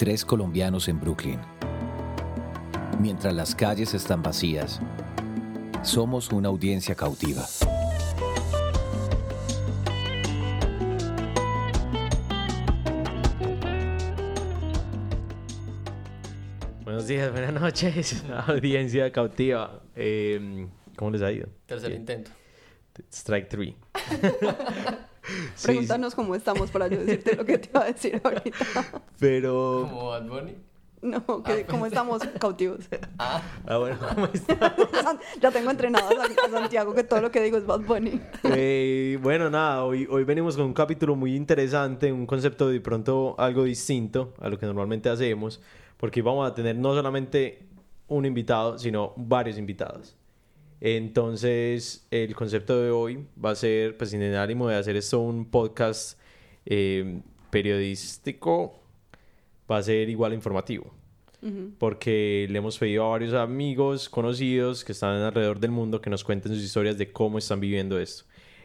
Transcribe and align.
Tres 0.00 0.24
colombianos 0.24 0.88
en 0.88 0.98
Brooklyn. 0.98 1.38
Mientras 3.00 3.34
las 3.34 3.54
calles 3.54 3.92
están 3.92 4.22
vacías, 4.22 4.80
somos 5.82 6.32
una 6.32 6.48
audiencia 6.48 6.94
cautiva. 6.94 7.44
Buenos 16.82 17.06
días, 17.06 17.30
buenas 17.30 17.52
noches, 17.52 18.24
audiencia 18.46 19.12
cautiva. 19.12 19.82
Eh, 19.94 20.66
¿Cómo 20.96 21.10
les 21.10 21.20
ha 21.20 21.30
ido? 21.30 21.46
Tercer 21.66 21.90
Bien. 21.90 22.00
intento. 22.00 22.30
Strike 23.12 23.48
3. 23.50 23.74
Pregúntanos 25.62 26.14
cómo 26.14 26.34
estamos 26.34 26.70
para 26.70 26.88
yo 26.88 26.98
decirte 26.98 27.36
lo 27.36 27.44
que 27.44 27.58
te 27.58 27.68
iba 27.70 27.82
a 27.82 27.86
decir 27.86 28.20
ahorita. 28.22 29.02
Pero. 29.18 29.86
Como 29.90 30.08
Bad 30.08 30.26
Bunny. 30.26 30.56
No, 31.02 31.42
que 31.42 31.64
cómo 31.64 31.86
estamos 31.86 32.22
cautivos. 32.38 32.80
Ah, 33.18 33.40
Ah, 33.66 33.78
bueno, 33.78 33.96
¿cómo 34.14 34.26
está? 34.26 34.74
ya 35.40 35.50
tengo 35.50 35.70
entrenado 35.70 36.08
a 36.20 36.50
Santiago 36.50 36.92
que 36.94 37.04
todo 37.04 37.22
lo 37.22 37.30
que 37.30 37.40
digo 37.40 37.56
es 37.56 37.64
Bad 37.64 37.80
Bunny. 37.80 38.20
Eh, 38.44 39.18
bueno, 39.22 39.48
nada, 39.48 39.84
hoy, 39.84 40.06
hoy 40.10 40.24
venimos 40.24 40.56
con 40.56 40.66
un 40.66 40.74
capítulo 40.74 41.16
muy 41.16 41.34
interesante, 41.34 42.12
un 42.12 42.26
concepto 42.26 42.68
de 42.68 42.80
pronto 42.82 43.34
algo 43.38 43.64
distinto 43.64 44.34
a 44.40 44.50
lo 44.50 44.58
que 44.58 44.66
normalmente 44.66 45.08
hacemos, 45.08 45.62
porque 45.96 46.20
vamos 46.20 46.46
a 46.50 46.54
tener 46.54 46.76
no 46.76 46.94
solamente 46.94 47.66
un 48.08 48.26
invitado, 48.26 48.78
sino 48.78 49.14
varios 49.16 49.56
invitados. 49.56 50.16
Entonces, 50.80 52.06
el 52.10 52.34
concepto 52.34 52.80
de 52.80 52.90
hoy 52.90 53.26
va 53.42 53.50
a 53.50 53.54
ser, 53.54 53.96
pues 53.96 54.10
sin 54.10 54.22
el 54.22 54.36
ánimo 54.36 54.68
de 54.68 54.76
hacer 54.76 54.96
esto 54.96 55.20
un 55.20 55.50
podcast 55.50 56.18
eh, 56.66 57.20
periodístico, 57.50 58.80
va 59.70 59.78
a 59.78 59.82
ser 59.82 60.08
igual 60.08 60.32
informativo 60.32 60.94
porque 61.78 62.46
le 62.50 62.58
hemos 62.58 62.78
pedido 62.78 63.06
a 63.06 63.08
varios 63.08 63.32
amigos 63.34 64.08
conocidos 64.08 64.84
que 64.84 64.92
están 64.92 65.22
alrededor 65.22 65.58
del 65.58 65.70
mundo 65.70 66.00
que 66.00 66.10
nos 66.10 66.22
cuenten 66.22 66.54
sus 66.54 66.62
historias 66.62 66.98
de 66.98 67.12
cómo 67.12 67.38
están 67.38 67.60
viviendo 67.60 67.98
esto, 67.98 68.24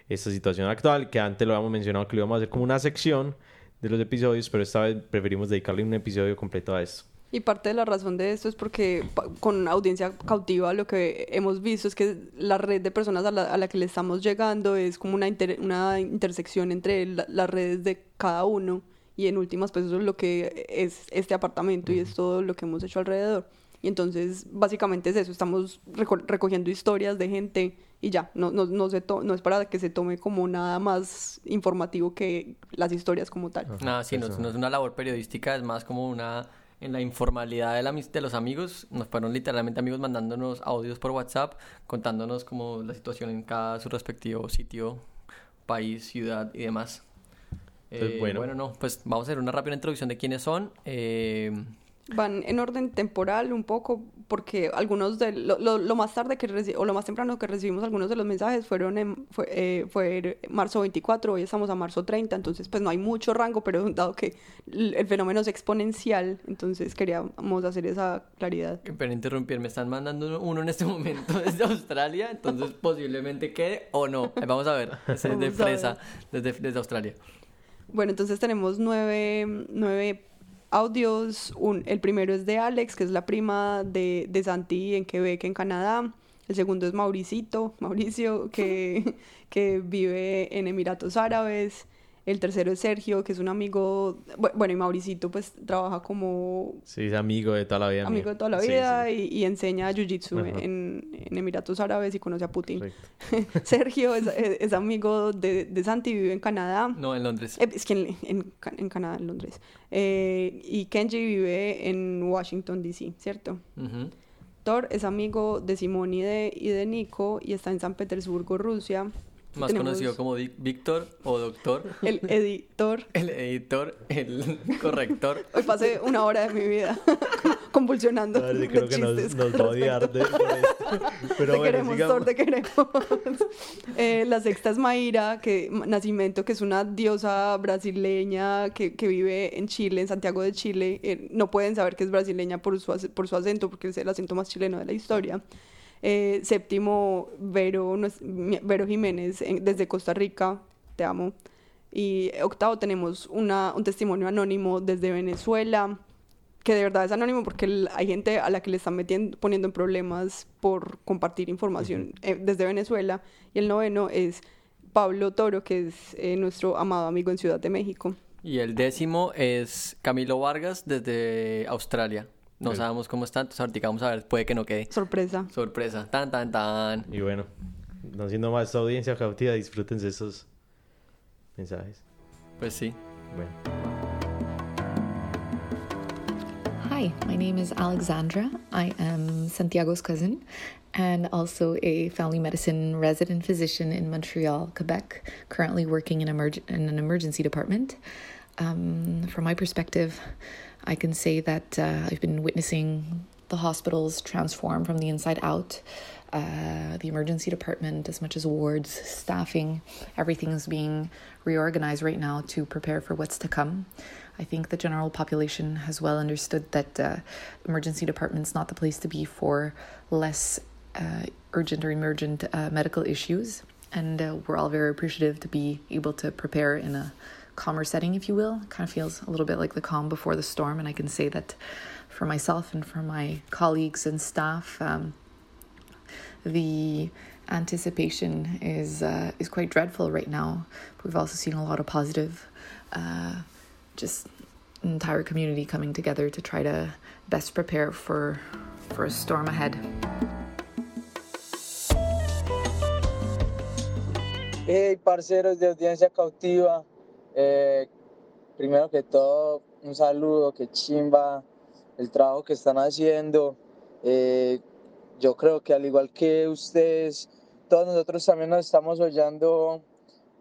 esta 0.09 0.29
situación 0.29 0.67
actual, 0.67 1.09
que 1.09 1.19
antes 1.19 1.47
lo 1.47 1.53
habíamos 1.53 1.71
mencionado 1.71 2.07
que 2.07 2.17
lo 2.17 2.21
íbamos 2.21 2.35
a 2.35 2.37
hacer 2.39 2.49
como 2.49 2.63
una 2.63 2.79
sección 2.79 3.35
de 3.81 3.89
los 3.89 3.99
episodios, 3.99 4.49
pero 4.49 4.63
esta 4.63 4.81
vez 4.81 4.97
preferimos 5.09 5.49
dedicarle 5.49 5.83
un 5.83 5.93
episodio 5.93 6.35
completo 6.35 6.75
a 6.75 6.81
esto. 6.81 7.05
Y 7.35 7.41
parte 7.41 7.67
de 7.67 7.75
la 7.75 7.83
razón 7.83 8.15
de 8.15 8.31
esto 8.31 8.47
es 8.47 8.55
porque 8.55 9.03
con 9.41 9.67
audiencia 9.67 10.17
cautiva 10.25 10.71
lo 10.73 10.87
que 10.87 11.27
hemos 11.31 11.61
visto 11.61 11.85
es 11.89 11.93
que 11.93 12.15
la 12.37 12.57
red 12.57 12.79
de 12.79 12.91
personas 12.91 13.25
a 13.25 13.31
la, 13.31 13.43
a 13.53 13.57
la 13.57 13.67
que 13.67 13.77
le 13.77 13.83
estamos 13.85 14.23
llegando 14.23 14.77
es 14.77 14.97
como 14.97 15.15
una, 15.15 15.27
inter- 15.27 15.59
una 15.61 15.99
intersección 15.99 16.71
entre 16.71 17.05
la- 17.05 17.25
las 17.27 17.49
redes 17.49 17.83
de 17.83 18.01
cada 18.15 18.45
uno 18.45 18.81
y 19.17 19.27
en 19.27 19.37
últimas 19.37 19.73
pues 19.73 19.85
eso 19.87 19.97
es 19.97 20.03
lo 20.03 20.15
que 20.15 20.65
es 20.69 21.07
este 21.11 21.33
apartamento 21.33 21.91
y 21.91 21.99
es 21.99 22.13
todo 22.13 22.41
lo 22.41 22.53
que 22.53 22.63
hemos 22.65 22.81
hecho 22.83 22.99
alrededor. 22.99 23.49
Y 23.81 23.89
entonces 23.89 24.45
básicamente 24.51 25.09
es 25.09 25.17
eso, 25.17 25.31
estamos 25.33 25.81
reco- 25.91 26.23
recogiendo 26.25 26.69
historias 26.69 27.17
de 27.19 27.27
gente 27.27 27.77
y 27.99 28.11
ya, 28.11 28.31
no, 28.33 28.49
no, 28.51 28.65
no, 28.65 28.89
se 28.89 29.01
to- 29.01 29.23
no 29.23 29.33
es 29.33 29.41
para 29.41 29.65
que 29.65 29.77
se 29.77 29.89
tome 29.89 30.17
como 30.17 30.47
nada 30.47 30.79
más 30.79 31.41
informativo 31.43 32.13
que 32.15 32.55
las 32.71 32.93
historias 32.93 33.29
como 33.29 33.49
tal. 33.49 33.67
nada, 33.83 34.05
sí, 34.05 34.17
no, 34.17 34.27
es- 34.27 34.39
no 34.39 34.47
es 34.47 34.55
una 34.55 34.69
labor 34.69 34.93
periodística, 34.93 35.53
es 35.53 35.63
más 35.63 35.83
como 35.83 36.07
una... 36.09 36.47
En 36.85 36.91
la 36.91 37.01
informalidad 37.01 37.73
de, 37.73 37.81
la, 37.81 37.91
de 37.91 38.21
los 38.21 38.35
amigos, 38.35 38.85
nos 38.91 39.07
fueron 39.07 39.33
literalmente 39.33 39.79
amigos 39.79 39.99
mandándonos 39.99 40.61
audios 40.61 40.99
por 40.99 41.09
WhatsApp, 41.09 41.55
contándonos 41.87 42.43
como 42.43 42.83
la 42.83 42.93
situación 42.93 43.31
en 43.31 43.41
cada 43.41 43.79
su 43.79 43.89
respectivo 43.89 44.47
sitio, 44.49 44.99
país, 45.65 46.05
ciudad 46.05 46.51
y 46.53 46.59
demás. 46.59 47.01
Eh, 47.89 48.17
bueno. 48.19 48.39
bueno, 48.39 48.53
no, 48.53 48.73
pues 48.73 49.01
vamos 49.03 49.23
a 49.23 49.31
hacer 49.31 49.39
una 49.39 49.51
rápida 49.51 49.73
introducción 49.73 50.09
de 50.09 50.17
quiénes 50.17 50.43
son. 50.43 50.71
Eh, 50.85 51.51
Van 52.13 52.43
en 52.45 52.59
orden 52.59 52.91
temporal 52.91 53.51
un 53.51 53.63
poco, 53.63 54.03
porque 54.27 54.69
algunos 54.71 55.17
de 55.17 55.31
lo, 55.31 55.57
lo- 55.57 55.79
lo 55.79 55.95
más 55.95 56.13
tarde 56.13 56.37
que 56.37 56.47
reci- 56.47 56.75
o 56.77 56.85
lo 56.85 56.93
más 56.93 57.03
temprano 57.05 57.39
que 57.39 57.47
recibimos 57.47 57.83
algunos 57.83 58.09
de 58.09 58.15
los 58.15 58.27
mensajes 58.27 58.67
fueron 58.67 58.99
en, 58.99 59.25
fue, 59.31 59.47
eh, 59.49 59.85
fue 59.89 60.37
marzo 60.49 60.81
24, 60.81 61.33
hoy 61.33 61.41
estamos 61.41 61.67
a 61.71 61.75
marzo 61.75 62.05
30, 62.05 62.35
entonces 62.35 62.69
pues 62.69 62.83
no 62.83 62.91
hay 62.91 62.99
mucho 62.99 63.33
rango, 63.33 63.63
pero 63.63 63.89
dado 63.89 64.13
que 64.13 64.35
el 64.71 65.07
fenómeno 65.07 65.39
es 65.39 65.47
exponencial, 65.47 66.39
entonces 66.47 66.93
queríamos 66.93 67.65
hacer 67.65 67.87
esa 67.87 68.25
claridad. 68.37 68.81
Pero 68.97 69.11
interrumpir, 69.11 69.59
me 69.59 69.67
están 69.67 69.89
mandando 69.89 70.39
uno 70.39 70.61
en 70.61 70.69
este 70.69 70.85
momento 70.95 71.39
desde 71.39 71.63
Australia, 71.63 72.29
entonces 72.29 72.69
posiblemente 72.81 73.51
quede 73.51 73.87
o 73.91 74.07
no. 74.07 74.31
Ahí 74.35 74.45
Vamos 74.45 74.67
a 74.67 74.73
ver, 74.75 74.91
ese 75.07 75.29
es 75.33 75.39
de 75.39 75.49
Vamos 75.49 75.59
a 75.61 75.65
ver. 75.65 75.77
fresa 75.79 75.97
desde, 76.31 76.53
desde 76.53 76.77
Australia. 76.77 77.15
Bueno, 77.87 78.11
entonces 78.11 78.39
tenemos 78.39 78.77
nueve, 78.77 79.65
nueve 79.69 80.25
audios. 80.75 81.53
Un, 81.57 81.83
el 81.85 81.99
primero 81.99 82.33
es 82.33 82.45
de 82.45 82.57
Alex, 82.57 82.95
que 82.95 83.03
es 83.05 83.11
la 83.11 83.25
prima 83.25 83.83
de, 83.83 84.27
de 84.29 84.43
Santi 84.43 84.95
en 84.95 85.05
Quebec, 85.05 85.43
en 85.43 85.53
Canadá. 85.53 86.13
El 86.47 86.55
segundo 86.55 86.85
es 86.85 86.93
Mauricito, 86.93 87.73
Mauricio, 87.79 88.49
que, 88.51 89.15
que 89.49 89.81
vive 89.83 90.57
en 90.57 90.67
Emiratos 90.67 91.17
Árabes. 91.17 91.87
El 92.25 92.39
tercero 92.39 92.71
es 92.71 92.79
Sergio, 92.79 93.23
que 93.23 93.33
es 93.33 93.39
un 93.39 93.47
amigo. 93.47 94.17
bu- 94.37 94.51
Bueno, 94.55 94.73
y 94.73 94.75
Mauricito, 94.75 95.29
pues 95.29 95.53
trabaja 95.65 96.01
como 96.01 96.73
Sí, 96.83 97.03
es 97.03 97.13
amigo 97.13 97.53
de 97.53 97.65
toda 97.65 97.79
la 97.79 97.89
vida. 97.89 98.07
amigo 98.07 98.23
mío. 98.23 98.33
de 98.33 98.35
toda 98.39 98.49
la 98.49 98.59
vida 98.61 99.05
sí. 99.05 99.29
y, 99.31 99.39
y 99.41 99.43
enseña 99.45 99.91
Jiu-Jitsu 99.91 100.39
en, 100.59 101.07
en 101.13 101.37
Emiratos 101.37 101.79
Árabes 101.79 102.15
y 102.15 102.19
conoce 102.19 102.43
a 102.43 102.51
Putin. 102.51 102.81
Sergio 103.63 104.15
es, 104.15 104.25
es- 104.37 104.57
es 104.59 104.73
amigo 104.73 105.33
de, 105.33 105.65
de 105.65 105.83
Santi, 105.83 106.13
vive 106.15 106.33
en 106.33 106.39
Canadá. 106.39 106.87
No, 106.97 107.15
en 107.15 107.21
Londres. 107.23 107.57
Eh, 107.59 107.69
Es 107.73 107.85
que 107.85 107.93
en, 107.93 108.17
en 108.23 108.51
Ca- 108.59 108.73
en 108.75 108.89
Canadá, 108.89 109.17
en 109.17 109.27
Londres. 109.27 109.61
Eh, 109.91 110.61
y 110.65 110.85
Kenji 110.85 111.19
vive 111.23 111.89
en 111.89 112.23
Washington, 112.23 112.81
D.C., 112.81 113.13
¿cierto? 113.19 113.59
Thor 114.63 114.87
es 114.89 115.03
amigo 115.03 115.59
de 115.59 115.77
Simón 115.77 116.11
y 116.15 116.23
de, 116.23 116.51
y 116.55 116.69
de 116.69 116.87
Nico 116.87 117.39
y 117.39 117.53
está 117.53 117.69
en 117.69 117.79
San 117.79 117.93
Petersburgo, 117.93 118.57
Rusia. 118.57 119.11
Más 119.55 119.69
Tenemos 119.69 119.91
conocido 119.91 120.17
como 120.17 120.33
Víctor 120.33 121.07
o 121.23 121.37
Doctor. 121.39 121.83
El 122.01 122.19
editor. 122.29 123.05
El 123.13 123.29
editor, 123.29 123.95
el 124.09 124.59
corrector. 124.81 125.45
Hoy 125.53 125.63
pasé 125.63 126.01
una 126.03 126.25
hora 126.25 126.47
de 126.47 126.53
mi 126.53 126.67
vida 126.67 126.99
convulsionando. 127.71 128.41
Madre, 128.41 128.59
de 128.59 128.67
creo 128.67 128.89
que 128.89 128.97
nos, 128.97 129.15
chistes 129.15 129.35
nos 129.35 129.53
va 129.53 129.65
a 129.65 129.69
odiar 129.69 130.11
de. 130.11 130.25
Pero 131.37 131.53
te 131.53 131.57
bueno, 131.57 131.63
queremos, 131.63 131.93
sigamos. 131.93 132.15
Thor, 132.15 132.25
te 132.25 132.35
queremos. 132.35 132.71
Eh, 133.97 134.25
la 134.27 134.41
sexta 134.41 134.71
es 134.71 134.77
Mayra, 134.77 135.39
que, 135.39 135.69
Nacimiento, 135.71 136.43
que 136.43 136.51
es 136.51 136.59
una 136.59 136.83
diosa 136.83 137.55
brasileña 137.57 138.71
que, 138.71 138.95
que 138.95 139.07
vive 139.07 139.57
en 139.57 139.67
Chile, 139.67 140.01
en 140.01 140.07
Santiago 140.07 140.41
de 140.41 140.51
Chile. 140.51 140.99
Eh, 141.01 141.29
no 141.31 141.49
pueden 141.49 141.75
saber 141.75 141.95
que 141.95 142.03
es 142.03 142.11
brasileña 142.11 142.61
por 142.61 142.77
su, 142.79 142.91
por 143.13 143.27
su 143.27 143.35
acento, 143.35 143.69
porque 143.69 143.89
es 143.89 143.97
el 143.97 144.09
acento 144.09 144.35
más 144.35 144.49
chileno 144.49 144.79
de 144.79 144.85
la 144.85 144.91
historia. 144.91 145.41
Eh, 146.01 146.41
séptimo, 146.43 147.29
Vero, 147.39 147.97
Vero 148.21 148.85
Jiménez, 148.87 149.41
en- 149.41 149.63
desde 149.63 149.87
Costa 149.87 150.13
Rica, 150.13 150.61
te 150.95 151.03
amo. 151.03 151.33
Y 151.91 152.31
octavo, 152.43 152.77
tenemos 152.77 153.27
una, 153.27 153.73
un 153.75 153.83
testimonio 153.83 154.27
anónimo 154.27 154.81
desde 154.81 155.11
Venezuela 155.11 155.97
que 156.63 156.73
de 156.73 156.81
verdad 156.81 157.05
es 157.05 157.11
anónimo 157.11 157.43
porque 157.43 157.85
hay 157.93 158.07
gente 158.07 158.39
a 158.39 158.49
la 158.49 158.59
que 158.59 158.71
le 158.71 158.77
están 158.77 158.95
metiendo, 158.95 159.37
poniendo 159.37 159.67
en 159.67 159.71
problemas 159.71 160.47
por 160.59 160.97
compartir 161.05 161.47
información 161.47 162.13
eh, 162.23 162.35
desde 162.41 162.65
Venezuela. 162.65 163.21
Y 163.53 163.59
el 163.59 163.67
noveno 163.67 164.09
es 164.09 164.41
Pablo 164.91 165.31
Toro, 165.31 165.63
que 165.63 165.87
es 165.89 166.15
eh, 166.17 166.35
nuestro 166.37 166.75
amado 166.77 167.05
amigo 167.05 167.29
en 167.29 167.37
Ciudad 167.37 167.59
de 167.59 167.69
México. 167.69 168.15
Y 168.41 168.57
el 168.59 168.73
décimo 168.73 169.31
es 169.35 169.95
Camilo 170.01 170.39
Vargas 170.39 170.83
desde 170.87 171.67
Australia. 171.67 172.27
No 172.59 172.69
Ok. 172.71 172.77
sabemos 172.77 173.07
cómo 173.07 173.25
está, 173.25 173.41
entonces 173.41 173.59
ahorita 173.59 173.87
vamos 173.87 174.01
a 174.03 174.11
ver, 174.11 174.27
puede 174.27 174.45
que 174.45 174.55
no 174.55 174.65
quede. 174.65 174.87
Sorpresa. 174.91 175.45
Sorpresa. 175.53 176.07
Tan, 176.09 176.31
tan, 176.31 176.51
tan. 176.51 177.05
Y 177.11 177.19
bueno, 177.21 177.45
no 178.15 178.29
siendo 178.29 178.51
más 178.51 178.65
esta 178.67 178.79
audiencia 178.79 179.15
cautiva, 179.17 179.53
disfrútense 179.53 180.07
esos 180.07 180.47
mensajes. 181.57 182.01
Pues 182.59 182.73
sí. 182.73 182.93
Bueno. 183.35 183.51
Hi, 186.89 187.11
my 187.27 187.35
name 187.35 187.57
is 187.59 187.73
Alexandra. 187.73 188.49
I 188.71 188.93
am 188.99 189.49
Santiago's 189.49 190.01
cousin 190.01 190.43
and 190.93 191.27
also 191.33 191.75
a 191.83 192.07
family 192.09 192.39
medicine 192.39 192.95
resident 192.95 193.43
physician 193.45 193.91
in 193.91 194.09
Montreal, 194.09 194.71
Quebec, 194.75 195.29
currently 195.49 195.85
working 195.85 196.21
in, 196.21 196.29
emerg- 196.29 196.63
in 196.69 196.87
an 196.87 196.97
emergency 196.97 197.43
department. 197.43 197.97
Um, 198.57 199.27
from 199.27 199.43
my 199.43 199.53
perspective, 199.53 200.19
I 200.85 200.95
can 200.95 201.13
say 201.13 201.39
that 201.41 201.77
uh, 201.77 202.07
I've 202.09 202.21
been 202.21 202.43
witnessing 202.43 203.25
the 203.49 203.57
hospitals 203.57 204.21
transform 204.21 204.85
from 204.85 204.97
the 204.97 205.09
inside 205.09 205.39
out. 205.41 205.81
Uh, 206.33 206.97
the 206.97 207.07
emergency 207.07 207.49
department, 207.49 208.09
as 208.09 208.21
much 208.21 208.35
as 208.35 208.45
wards, 208.45 208.89
staffing, 208.89 209.81
everything 210.17 210.49
is 210.49 210.67
being 210.67 211.09
reorganized 211.45 212.01
right 212.01 212.19
now 212.19 212.41
to 212.47 212.65
prepare 212.65 212.99
for 212.99 213.13
what's 213.13 213.37
to 213.37 213.47
come. 213.47 213.85
I 214.37 214.43
think 214.43 214.69
the 214.69 214.77
general 214.77 215.09
population 215.09 215.77
has 215.77 216.01
well 216.01 216.17
understood 216.17 216.71
that 216.73 216.99
uh, 216.99 217.17
emergency 217.65 218.05
department's 218.05 218.53
not 218.53 218.67
the 218.67 218.75
place 218.75 218.97
to 218.99 219.07
be 219.07 219.23
for 219.23 219.73
less 220.09 220.59
uh, 220.95 221.23
urgent 221.53 221.85
or 221.85 221.91
emergent 221.91 222.43
uh, 222.51 222.69
medical 222.69 223.03
issues, 223.07 223.63
and 223.93 224.21
uh, 224.21 224.35
we're 224.45 224.57
all 224.57 224.69
very 224.69 224.89
appreciative 224.89 225.39
to 225.41 225.47
be 225.47 225.79
able 225.89 226.11
to 226.13 226.31
prepare 226.31 226.75
in 226.75 226.95
a 226.95 227.13
calmer 227.55 227.83
setting, 227.83 228.15
if 228.15 228.27
you 228.27 228.35
will. 228.35 228.59
It 228.63 228.69
kind 228.69 228.87
of 228.87 228.93
feels 228.93 229.21
a 229.23 229.29
little 229.29 229.45
bit 229.45 229.57
like 229.57 229.73
the 229.73 229.81
calm 229.81 230.09
before 230.09 230.35
the 230.35 230.43
storm, 230.43 230.79
and 230.79 230.87
I 230.87 230.93
can 230.93 231.07
say 231.07 231.29
that 231.29 231.55
for 232.09 232.25
myself 232.25 232.73
and 232.73 232.85
for 232.85 232.99
my 232.99 233.41
colleagues 233.49 234.05
and 234.05 234.21
staff, 234.21 234.81
um, 234.81 235.13
the 236.45 237.09
anticipation 237.49 238.57
is 238.61 239.03
uh, 239.03 239.31
is 239.39 239.49
quite 239.49 239.69
dreadful 239.69 240.11
right 240.11 240.27
now. 240.27 240.65
We've 241.03 241.15
also 241.15 241.35
seen 241.35 241.53
a 241.53 241.63
lot 241.63 241.79
of 241.79 241.85
positive, 241.85 242.47
uh, 242.93 243.41
just 243.95 244.27
entire 244.83 245.23
community 245.23 245.65
coming 245.65 245.93
together 245.93 246.29
to 246.29 246.41
try 246.41 246.63
to 246.63 246.93
best 247.29 247.53
prepare 247.53 247.91
for 247.91 248.39
for 248.89 249.05
a 249.05 249.11
storm 249.11 249.47
ahead. 249.47 249.77
Hey, 254.65 254.97
parceros 255.03 255.59
de 255.59 255.67
audiencia 255.67 256.09
cautiva. 256.09 256.83
Eh, 257.35 257.87
primero 258.57 258.89
que 258.89 259.03
todo, 259.03 259.61
un 259.83 259.93
saludo, 259.93 260.53
que 260.53 260.67
chimba 260.69 261.43
el 261.97 262.09
trabajo 262.09 262.43
que 262.43 262.53
están 262.53 262.77
haciendo. 262.77 263.55
Eh, 264.03 264.61
yo 265.19 265.35
creo 265.35 265.61
que 265.61 265.73
al 265.73 265.85
igual 265.85 266.11
que 266.11 266.47
ustedes, 266.47 267.29
todos 267.69 267.87
nosotros 267.87 268.25
también 268.25 268.49
nos 268.49 268.65
estamos 268.65 268.99
oyendo 268.99 269.81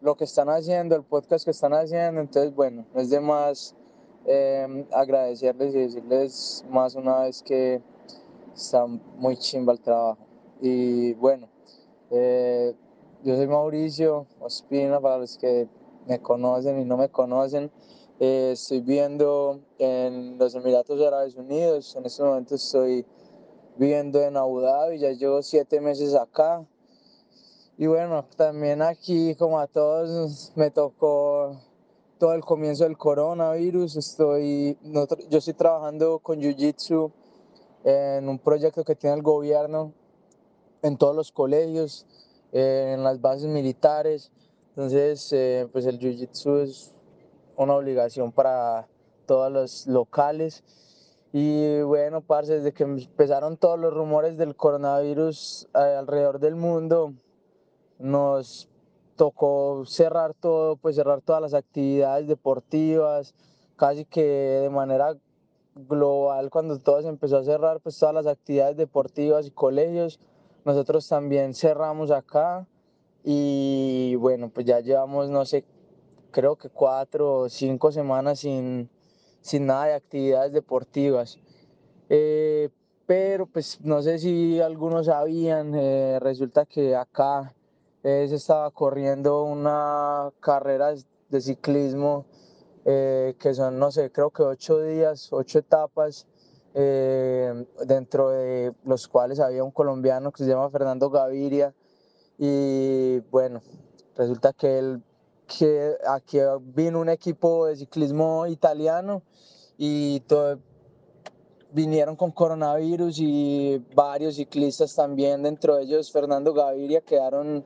lo 0.01 0.17
que 0.17 0.25
están 0.25 0.49
haciendo, 0.49 0.95
el 0.95 1.03
podcast 1.03 1.45
que 1.45 1.51
están 1.51 1.73
haciendo. 1.73 2.21
Entonces, 2.21 2.55
bueno, 2.55 2.87
no 2.95 3.01
es 3.01 3.11
de 3.11 3.21
más 3.21 3.75
eh, 4.27 4.87
agradecerles 4.93 5.75
y 5.75 5.79
decirles 5.79 6.65
más 6.69 6.95
una 6.95 7.21
vez 7.21 7.43
que 7.43 7.83
está 8.55 8.87
muy 8.87 9.37
chimba 9.37 9.73
el 9.73 9.81
trabajo. 9.81 10.19
Y 10.61 11.15
bueno, 11.15 11.49
eh, 12.11 12.75
yo 13.23 13.37
soy 13.37 13.47
Mauricio 13.47 14.27
Ospina, 14.41 15.01
para 15.01 15.19
los 15.19 15.37
que 15.39 15.69
me 16.07 16.21
conocen 16.21 16.81
y 16.81 16.85
no 16.85 16.97
me 16.97 17.09
conocen. 17.09 17.71
Eh, 18.21 18.51
estoy 18.53 18.81
viviendo 18.81 19.61
en 19.79 20.39
los 20.39 20.55
Emiratos 20.55 21.01
Árabes 21.01 21.35
Unidos. 21.37 21.97
En 21.97 22.07
este 22.07 22.23
momento 22.23 22.55
estoy 22.55 23.05
viviendo 23.77 24.21
en 24.23 24.37
Abu 24.37 24.61
Dhabi, 24.61 24.99
ya 24.99 25.11
llevo 25.11 25.43
siete 25.43 25.81
meses 25.81 26.15
acá. 26.15 26.65
Y 27.77 27.87
bueno, 27.87 28.25
también 28.37 28.83
aquí, 28.83 29.35
como 29.35 29.59
a 29.59 29.67
todos, 29.67 30.53
me 30.55 30.71
tocó 30.71 31.61
todo 32.19 32.33
el 32.35 32.45
comienzo 32.45 32.85
del 32.85 32.97
coronavirus. 32.97 33.97
Estoy, 33.97 34.79
yo 35.29 35.39
estoy 35.39 35.55
trabajando 35.55 36.21
con 36.21 36.41
Jiu 36.41 36.55
Jitsu 36.55 37.11
en 37.83 38.29
un 38.29 38.39
proyecto 38.39 38.85
que 38.85 38.95
tiene 38.95 39.17
el 39.17 39.23
gobierno 39.23 39.93
en 40.83 40.97
todos 40.97 41.17
los 41.17 41.33
colegios 41.33 42.07
en 42.53 43.03
las 43.03 43.21
bases 43.21 43.49
militares. 43.49 44.31
Entonces, 44.77 45.33
eh, 45.33 45.69
pues 45.71 45.87
el 45.87 46.01
Jiu-Jitsu 46.01 46.63
es 46.63 46.93
una 47.57 47.77
obligación 47.77 48.33
para 48.33 48.89
todos 49.25 49.53
los 49.53 49.87
locales. 49.87 50.65
Y 51.33 51.81
bueno, 51.83 52.23
parce, 52.23 52.55
desde 52.55 52.73
que 52.73 52.83
empezaron 52.83 53.57
todos 53.57 53.79
los 53.79 53.95
rumores 53.95 54.37
del 54.37 54.57
coronavirus 54.57 55.69
eh, 55.75 55.79
alrededor 55.79 56.41
del 56.41 56.57
mundo, 56.57 57.15
nos 58.01 58.69
tocó 59.15 59.85
cerrar 59.87 60.35
todo, 60.35 60.75
pues 60.75 60.97
cerrar 60.97 61.21
todas 61.21 61.41
las 61.41 61.55
actividades 61.55 62.27
deportivas, 62.27 63.33
casi 63.77 64.05
que 64.05 64.25
de 64.25 64.71
manera 64.71 65.17
global, 65.77 66.51
cuando 66.51 66.81
todo 66.81 67.01
se 67.01 67.09
empezó 67.09 67.39
a 67.39 67.45
cerrar, 67.45 67.79
pues 67.79 67.97
todas 67.97 68.15
las 68.15 68.27
actividades 68.27 68.77
deportivas 68.77 69.47
y 69.47 69.53
colegios, 69.53 70.19
nosotros 70.65 71.09
también 71.09 71.55
cerramos 71.55 72.11
acá 72.11 72.67
y 73.25 74.15
bueno, 74.17 74.51
pues 74.51 74.67
ya 74.67 74.81
llevamos, 74.81 75.31
no 75.31 75.45
sé, 75.45 75.65
creo 76.31 76.57
que 76.57 76.69
cuatro 76.69 77.41
o 77.41 77.49
cinco 77.49 77.91
semanas 77.91 78.41
sin, 78.41 78.91
sin 79.41 79.67
nada 79.67 79.87
de 79.87 79.95
actividades 79.95 80.53
deportivas. 80.53 81.39
Eh, 82.09 82.69
pero 83.07 83.47
pues 83.47 83.81
no 83.81 84.03
sé 84.03 84.19
si 84.19 84.61
algunos 84.61 85.07
sabían, 85.07 85.75
eh, 85.75 86.19
resulta 86.21 86.67
que 86.67 86.95
acá 86.95 87.55
eh, 88.03 88.27
se 88.29 88.37
estaba 88.37 88.71
corriendo 88.71 89.45
una 89.45 90.31
carrera 90.41 90.95
de 91.29 91.41
ciclismo 91.41 92.27
que 92.85 93.55
son, 93.55 93.79
no 93.79 93.91
sé, 93.91 94.13
creo 94.13 94.29
que 94.31 94.43
ocho 94.43 94.83
días, 94.83 95.33
ocho 95.33 95.59
etapas 95.59 96.27
eh, 96.77 97.67
dentro 97.87 98.31
de 98.31 98.75
los 98.85 99.07
cuales 99.07 99.39
había 99.39 99.63
un 99.63 99.71
colombiano 99.71 100.33
que 100.33 100.43
se 100.43 100.51
llama 100.51 100.69
Fernando 100.71 101.09
Gaviria 101.09 101.73
y 102.39 103.21
bueno, 103.31 103.61
resulta 104.17 104.53
que, 104.53 104.79
él, 104.79 105.03
que 105.47 105.95
aquí 106.09 106.39
vino 106.75 107.01
un 107.01 107.09
equipo 107.09 107.67
de 107.67 107.77
ciclismo 107.77 108.47
italiano 108.47 109.23
y 109.79 110.21
todo, 110.21 110.59
vinieron 111.73 112.15
con 112.15 112.31
coronavirus 112.31 113.19
y 113.19 113.83
varios 113.95 114.37
ciclistas 114.37 114.95
también, 114.95 115.43
dentro 115.43 115.77
de 115.77 115.83
ellos 115.83 116.13
Fernando 116.13 116.55
Gaviria, 116.55 117.01
quedaron 117.01 117.65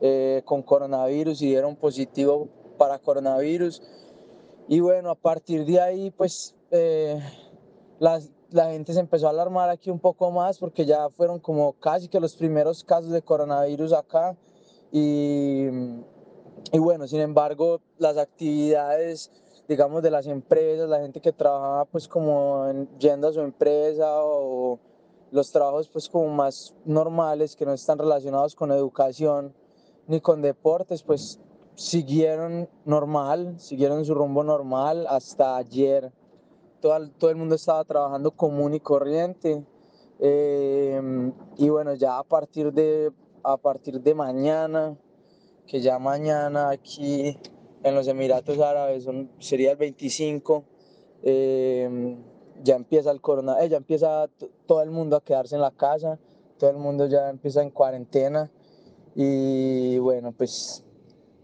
eh, 0.00 0.42
con 0.44 0.62
coronavirus 0.62 1.42
y 1.42 1.46
dieron 1.46 1.74
positivo 1.74 2.48
para 2.78 2.98
coronavirus. 3.00 3.82
Y 4.68 4.80
bueno, 4.80 5.10
a 5.10 5.16
partir 5.16 5.64
de 5.64 5.80
ahí, 5.80 6.10
pues 6.12 6.54
eh, 6.70 7.20
las, 7.98 8.30
la 8.50 8.70
gente 8.70 8.92
se 8.92 9.00
empezó 9.00 9.26
a 9.26 9.30
alarmar 9.30 9.68
aquí 9.68 9.90
un 9.90 9.98
poco 9.98 10.30
más 10.30 10.58
porque 10.58 10.86
ya 10.86 11.08
fueron 11.10 11.38
como 11.38 11.74
casi 11.74 12.08
que 12.08 12.20
los 12.20 12.34
primeros 12.34 12.82
casos 12.82 13.10
de 13.10 13.22
coronavirus 13.22 13.92
acá. 13.92 14.36
Y, 14.90 15.66
y 16.72 16.78
bueno, 16.78 17.06
sin 17.06 17.20
embargo, 17.20 17.80
las 17.98 18.16
actividades, 18.16 19.30
digamos, 19.68 20.02
de 20.02 20.10
las 20.10 20.26
empresas, 20.26 20.88
la 20.88 21.00
gente 21.00 21.20
que 21.20 21.32
trabajaba 21.32 21.84
pues 21.84 22.08
como 22.08 22.66
yendo 22.98 23.28
a 23.28 23.32
su 23.32 23.40
empresa 23.40 24.06
o 24.24 24.78
los 25.30 25.52
trabajos 25.52 25.88
pues 25.88 26.08
como 26.08 26.28
más 26.28 26.74
normales 26.86 27.54
que 27.54 27.66
no 27.66 27.74
están 27.74 27.98
relacionados 27.98 28.54
con 28.54 28.72
educación 28.72 29.54
ni 30.06 30.20
con 30.20 30.40
deportes, 30.40 31.02
pues 31.02 31.38
siguieron 31.74 32.68
normal, 32.86 33.60
siguieron 33.60 34.06
su 34.06 34.14
rumbo 34.14 34.42
normal 34.42 35.06
hasta 35.06 35.56
ayer 35.56 36.10
todo, 36.80 37.10
todo 37.18 37.30
el 37.30 37.36
mundo 37.36 37.54
estaba 37.54 37.84
trabajando 37.84 38.30
común 38.30 38.74
y 38.74 38.80
corriente. 38.80 39.64
Eh, 40.20 41.32
y 41.56 41.68
bueno, 41.68 41.94
ya 41.94 42.18
a 42.18 42.24
partir, 42.24 42.72
de, 42.72 43.12
a 43.42 43.56
partir 43.56 44.00
de 44.00 44.14
mañana, 44.14 44.96
que 45.66 45.80
ya 45.80 45.98
mañana 45.98 46.70
aquí 46.70 47.38
en 47.82 47.94
los 47.94 48.08
Emiratos 48.08 48.58
Árabes 48.58 49.06
sería 49.38 49.72
el 49.72 49.76
25, 49.76 50.64
eh, 51.22 52.16
ya 52.62 52.74
empieza 52.74 53.10
el 53.10 53.20
corona, 53.20 53.62
eh, 53.62 53.68
ya 53.68 53.76
empieza 53.76 54.28
todo 54.66 54.82
el 54.82 54.90
mundo 54.90 55.16
a 55.16 55.20
quedarse 55.20 55.54
en 55.54 55.60
la 55.60 55.70
casa, 55.70 56.18
todo 56.58 56.70
el 56.70 56.76
mundo 56.76 57.06
ya 57.06 57.28
empieza 57.30 57.62
en 57.62 57.70
cuarentena 57.70 58.50
y 59.14 59.98
bueno, 59.98 60.32
pues 60.32 60.84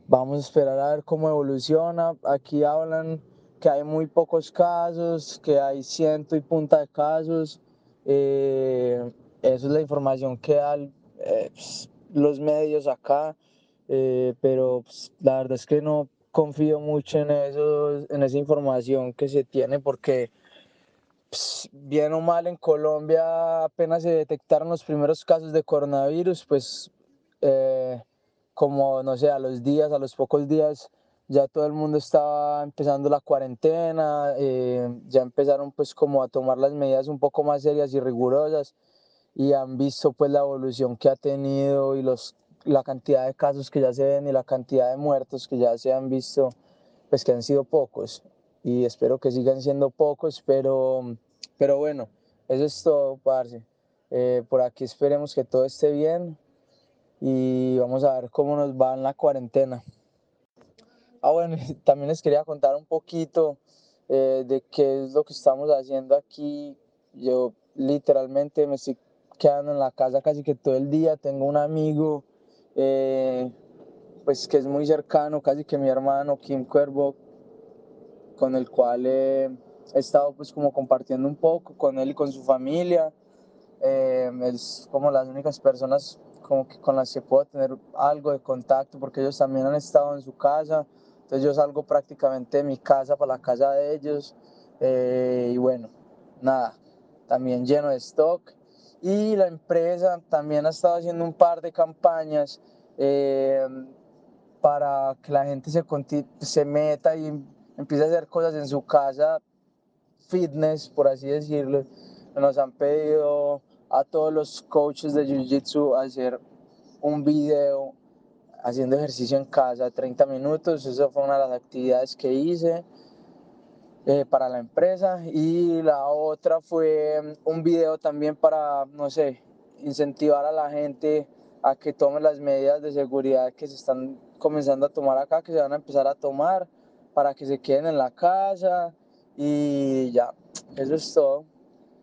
vamos 0.08 0.38
a 0.38 0.40
esperar 0.40 0.78
a 0.78 0.90
ver 0.94 1.04
cómo 1.04 1.28
evoluciona. 1.28 2.14
Aquí 2.24 2.64
hablan 2.64 3.20
que 3.64 3.70
hay 3.70 3.82
muy 3.82 4.06
pocos 4.06 4.52
casos, 4.52 5.40
que 5.42 5.58
hay 5.58 5.82
ciento 5.82 6.36
y 6.36 6.42
punta 6.42 6.80
de 6.80 6.86
casos. 6.86 7.62
Eh, 8.04 9.10
esa 9.40 9.66
es 9.66 9.72
la 9.72 9.80
información 9.80 10.36
que 10.36 10.56
dan 10.56 10.92
eh, 11.20 11.50
pues, 11.54 11.88
los 12.12 12.40
medios 12.40 12.86
acá, 12.86 13.34
eh, 13.88 14.34
pero 14.42 14.82
pues, 14.84 15.10
la 15.18 15.38
verdad 15.38 15.54
es 15.54 15.64
que 15.64 15.80
no 15.80 16.10
confío 16.30 16.78
mucho 16.78 17.20
en, 17.20 17.30
eso, 17.30 18.04
en 18.10 18.22
esa 18.22 18.36
información 18.36 19.14
que 19.14 19.30
se 19.30 19.44
tiene 19.44 19.80
porque 19.80 20.30
pues, 21.30 21.70
bien 21.72 22.12
o 22.12 22.20
mal 22.20 22.46
en 22.46 22.56
Colombia 22.56 23.64
apenas 23.64 24.02
se 24.02 24.10
detectaron 24.10 24.68
los 24.68 24.84
primeros 24.84 25.24
casos 25.24 25.54
de 25.54 25.62
coronavirus, 25.62 26.44
pues 26.44 26.90
como 28.52 29.02
no 29.02 29.16
sé, 29.16 29.30
a 29.30 29.38
los 29.38 29.62
días, 29.62 29.90
a 29.90 29.98
los 29.98 30.14
pocos 30.14 30.46
días 30.48 30.90
ya 31.28 31.48
todo 31.48 31.66
el 31.66 31.72
mundo 31.72 31.98
estaba 31.98 32.62
empezando 32.62 33.08
la 33.08 33.20
cuarentena, 33.20 34.34
eh, 34.36 34.88
ya 35.08 35.22
empezaron 35.22 35.72
pues 35.72 35.94
como 35.94 36.22
a 36.22 36.28
tomar 36.28 36.58
las 36.58 36.72
medidas 36.72 37.08
un 37.08 37.18
poco 37.18 37.42
más 37.42 37.62
serias 37.62 37.94
y 37.94 38.00
rigurosas 38.00 38.74
y 39.34 39.52
han 39.52 39.78
visto 39.78 40.12
pues 40.12 40.30
la 40.30 40.40
evolución 40.40 40.96
que 40.96 41.08
ha 41.08 41.16
tenido 41.16 41.96
y 41.96 42.02
los, 42.02 42.36
la 42.64 42.82
cantidad 42.82 43.26
de 43.26 43.34
casos 43.34 43.70
que 43.70 43.80
ya 43.80 43.92
se 43.92 44.04
ven 44.04 44.28
y 44.28 44.32
la 44.32 44.44
cantidad 44.44 44.90
de 44.90 44.96
muertos 44.96 45.48
que 45.48 45.58
ya 45.58 45.76
se 45.78 45.92
han 45.92 46.08
visto, 46.08 46.50
pues 47.10 47.24
que 47.24 47.32
han 47.32 47.42
sido 47.42 47.64
pocos 47.64 48.22
y 48.62 48.84
espero 48.84 49.18
que 49.18 49.30
sigan 49.30 49.60
siendo 49.60 49.90
pocos, 49.90 50.42
pero, 50.44 51.16
pero 51.58 51.76
bueno, 51.76 52.08
eso 52.48 52.64
es 52.64 52.82
todo, 52.82 53.18
parce. 53.18 53.62
Eh, 54.10 54.42
por 54.48 54.62
aquí 54.62 54.84
esperemos 54.84 55.34
que 55.34 55.44
todo 55.44 55.64
esté 55.64 55.92
bien 55.92 56.38
y 57.20 57.78
vamos 57.78 58.04
a 58.04 58.20
ver 58.20 58.30
cómo 58.30 58.56
nos 58.56 58.72
va 58.72 58.94
en 58.94 59.02
la 59.02 59.12
cuarentena. 59.14 59.82
Ah, 61.26 61.30
bueno, 61.30 61.56
también 61.84 62.08
les 62.08 62.20
quería 62.20 62.44
contar 62.44 62.76
un 62.76 62.84
poquito 62.84 63.56
eh, 64.10 64.44
de 64.46 64.60
qué 64.60 65.04
es 65.04 65.14
lo 65.14 65.24
que 65.24 65.32
estamos 65.32 65.70
haciendo 65.70 66.14
aquí. 66.16 66.76
Yo 67.14 67.54
literalmente 67.74 68.66
me 68.66 68.74
estoy 68.74 68.98
quedando 69.38 69.72
en 69.72 69.78
la 69.78 69.90
casa 69.90 70.20
casi 70.20 70.42
que 70.42 70.54
todo 70.54 70.76
el 70.76 70.90
día. 70.90 71.16
Tengo 71.16 71.46
un 71.46 71.56
amigo, 71.56 72.24
eh, 72.76 73.50
pues 74.26 74.46
que 74.48 74.58
es 74.58 74.66
muy 74.66 74.84
cercano, 74.84 75.40
casi 75.40 75.64
que 75.64 75.78
mi 75.78 75.88
hermano, 75.88 76.36
Kim 76.36 76.66
Cuervo, 76.66 77.14
con 78.36 78.54
el 78.54 78.68
cual 78.68 79.06
he 79.06 79.50
estado 79.94 80.34
pues 80.34 80.52
como 80.52 80.74
compartiendo 80.74 81.26
un 81.26 81.36
poco 81.36 81.72
con 81.78 81.98
él 81.98 82.10
y 82.10 82.14
con 82.14 82.30
su 82.30 82.44
familia. 82.44 83.14
Eh, 83.80 84.30
es 84.42 84.86
como 84.90 85.10
las 85.10 85.26
únicas 85.26 85.58
personas 85.58 86.18
como 86.42 86.68
que 86.68 86.78
con 86.80 86.96
las 86.96 87.14
que 87.14 87.22
puedo 87.22 87.46
tener 87.46 87.74
algo 87.96 88.30
de 88.30 88.40
contacto 88.40 89.00
porque 89.00 89.22
ellos 89.22 89.38
también 89.38 89.64
han 89.64 89.74
estado 89.74 90.14
en 90.14 90.20
su 90.20 90.36
casa. 90.36 90.86
Entonces 91.24 91.42
yo 91.42 91.54
salgo 91.54 91.82
prácticamente 91.82 92.58
de 92.58 92.64
mi 92.64 92.76
casa 92.76 93.16
para 93.16 93.34
la 93.34 93.42
casa 93.42 93.72
de 93.72 93.94
ellos. 93.94 94.36
Eh, 94.80 95.52
y 95.54 95.56
bueno, 95.56 95.88
nada, 96.42 96.76
también 97.26 97.66
lleno 97.66 97.88
de 97.88 97.96
stock. 97.96 98.52
Y 99.00 99.34
la 99.36 99.46
empresa 99.46 100.20
también 100.28 100.66
ha 100.66 100.70
estado 100.70 100.96
haciendo 100.96 101.24
un 101.24 101.32
par 101.32 101.60
de 101.60 101.72
campañas 101.72 102.60
eh, 102.98 103.66
para 104.60 105.16
que 105.22 105.32
la 105.32 105.44
gente 105.44 105.70
se, 105.70 105.84
se 106.40 106.64
meta 106.64 107.16
y 107.16 107.26
empiece 107.76 108.04
a 108.04 108.06
hacer 108.06 108.28
cosas 108.28 108.54
en 108.54 108.68
su 108.68 108.84
casa, 108.84 109.40
fitness, 110.28 110.88
por 110.88 111.08
así 111.08 111.28
decirlo. 111.28 111.84
Nos 112.34 112.58
han 112.58 112.72
pedido 112.72 113.62
a 113.90 114.04
todos 114.04 114.32
los 114.32 114.62
coaches 114.62 115.14
de 115.14 115.26
Jiu-Jitsu 115.26 115.98
hacer 116.02 116.40
un 117.00 117.24
video 117.24 117.94
haciendo 118.64 118.96
ejercicio 118.96 119.36
en 119.36 119.44
casa, 119.44 119.90
30 119.90 120.24
minutos. 120.26 120.86
Esa 120.86 121.08
fue 121.10 121.22
una 121.22 121.34
de 121.34 121.48
las 121.48 121.60
actividades 121.60 122.16
que 122.16 122.32
hice. 122.32 122.84
Eh, 124.06 124.26
para 124.28 124.50
la 124.50 124.58
empresa 124.58 125.22
y 125.24 125.80
la 125.80 126.08
otra 126.08 126.60
fue 126.60 127.38
un 127.42 127.62
video 127.62 127.96
también 127.96 128.36
para, 128.36 128.84
no 128.84 129.08
sé, 129.08 129.40
incentivar 129.82 130.44
a 130.44 130.52
la 130.52 130.68
gente 130.68 131.26
a 131.62 131.74
que 131.74 131.94
tome 131.94 132.20
las 132.20 132.38
medidas 132.38 132.82
de 132.82 132.92
seguridad 132.92 133.54
que 133.54 133.66
se 133.66 133.76
están 133.76 134.20
comenzando 134.38 134.84
a 134.84 134.90
tomar 134.90 135.16
acá, 135.16 135.40
que 135.40 135.52
se 135.52 135.58
van 135.58 135.72
a 135.72 135.76
empezar 135.76 136.06
a 136.06 136.14
tomar 136.14 136.68
para 137.14 137.32
que 137.32 137.46
se 137.46 137.58
queden 137.60 137.86
en 137.86 137.96
la 137.96 138.10
casa 138.10 138.94
y 139.38 140.10
ya, 140.12 140.34
eso 140.76 140.94
es 140.94 141.14
todo. 141.14 141.46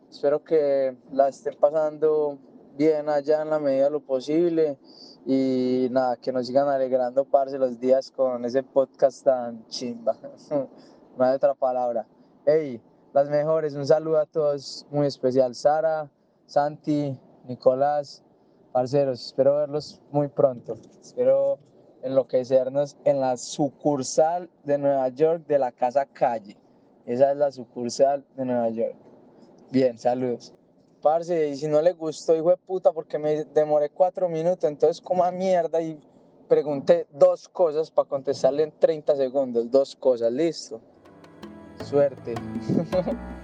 Espero 0.10 0.44
que 0.44 0.98
la 1.12 1.27
estén 1.27 1.56
pasando 1.60 2.39
bien 2.75 3.10
allá 3.10 3.44
en 3.44 3.51
la 3.51 3.60
medida 3.60 3.86
de 3.86 3.91
lo 3.91 4.00
posible 4.00 4.80
y 5.25 5.87
nada, 5.91 6.17
que 6.17 6.31
nos 6.31 6.47
sigan 6.47 6.67
alegrando, 6.67 7.25
parce, 7.25 7.57
los 7.57 7.79
días 7.79 8.11
con 8.11 8.43
ese 8.45 8.63
podcast 8.63 9.23
tan 9.23 9.65
chimba. 9.67 10.15
no 10.49 11.23
hay 11.23 11.35
otra 11.35 11.53
palabra. 11.53 12.05
Hey, 12.45 12.81
las 13.13 13.29
mejores, 13.29 13.75
un 13.75 13.85
saludo 13.85 14.19
a 14.19 14.25
todos, 14.25 14.85
muy 14.89 15.07
especial. 15.07 15.53
Sara, 15.53 16.09
Santi, 16.45 17.19
Nicolás, 17.45 18.23
parceros, 18.71 19.25
espero 19.27 19.57
verlos 19.57 20.01
muy 20.11 20.27
pronto. 20.27 20.77
Espero 21.01 21.59
enloquecernos 22.01 22.97
en 23.03 23.19
la 23.19 23.37
sucursal 23.37 24.49
de 24.63 24.77
Nueva 24.77 25.07
York 25.09 25.45
de 25.47 25.59
la 25.59 25.71
Casa 25.71 26.05
Calle. 26.05 26.57
Esa 27.05 27.31
es 27.31 27.37
la 27.37 27.51
sucursal 27.51 28.25
de 28.35 28.45
Nueva 28.45 28.69
York. 28.69 28.95
Bien, 29.71 29.97
saludos. 29.97 30.53
Parce, 31.01 31.50
y 31.50 31.55
si 31.55 31.67
no 31.67 31.81
le 31.81 31.93
gustó, 31.93 32.36
hijo 32.36 32.51
de 32.51 32.58
puta, 32.58 32.91
porque 32.91 33.17
me 33.17 33.43
demoré 33.46 33.89
cuatro 33.89 34.29
minutos, 34.29 34.65
entonces 34.65 35.01
coma 35.01 35.31
mierda 35.31 35.81
y 35.81 36.00
pregunté 36.48 37.08
dos 37.12 37.50
cosas 37.50 37.89
para 37.89 38.08
contestarle 38.08 38.63
en 38.63 38.72
30 38.77 39.15
segundos. 39.15 39.72
Dos 39.72 39.96
cosas, 39.96 40.31
listo. 40.31 40.79
Suerte. 41.84 42.36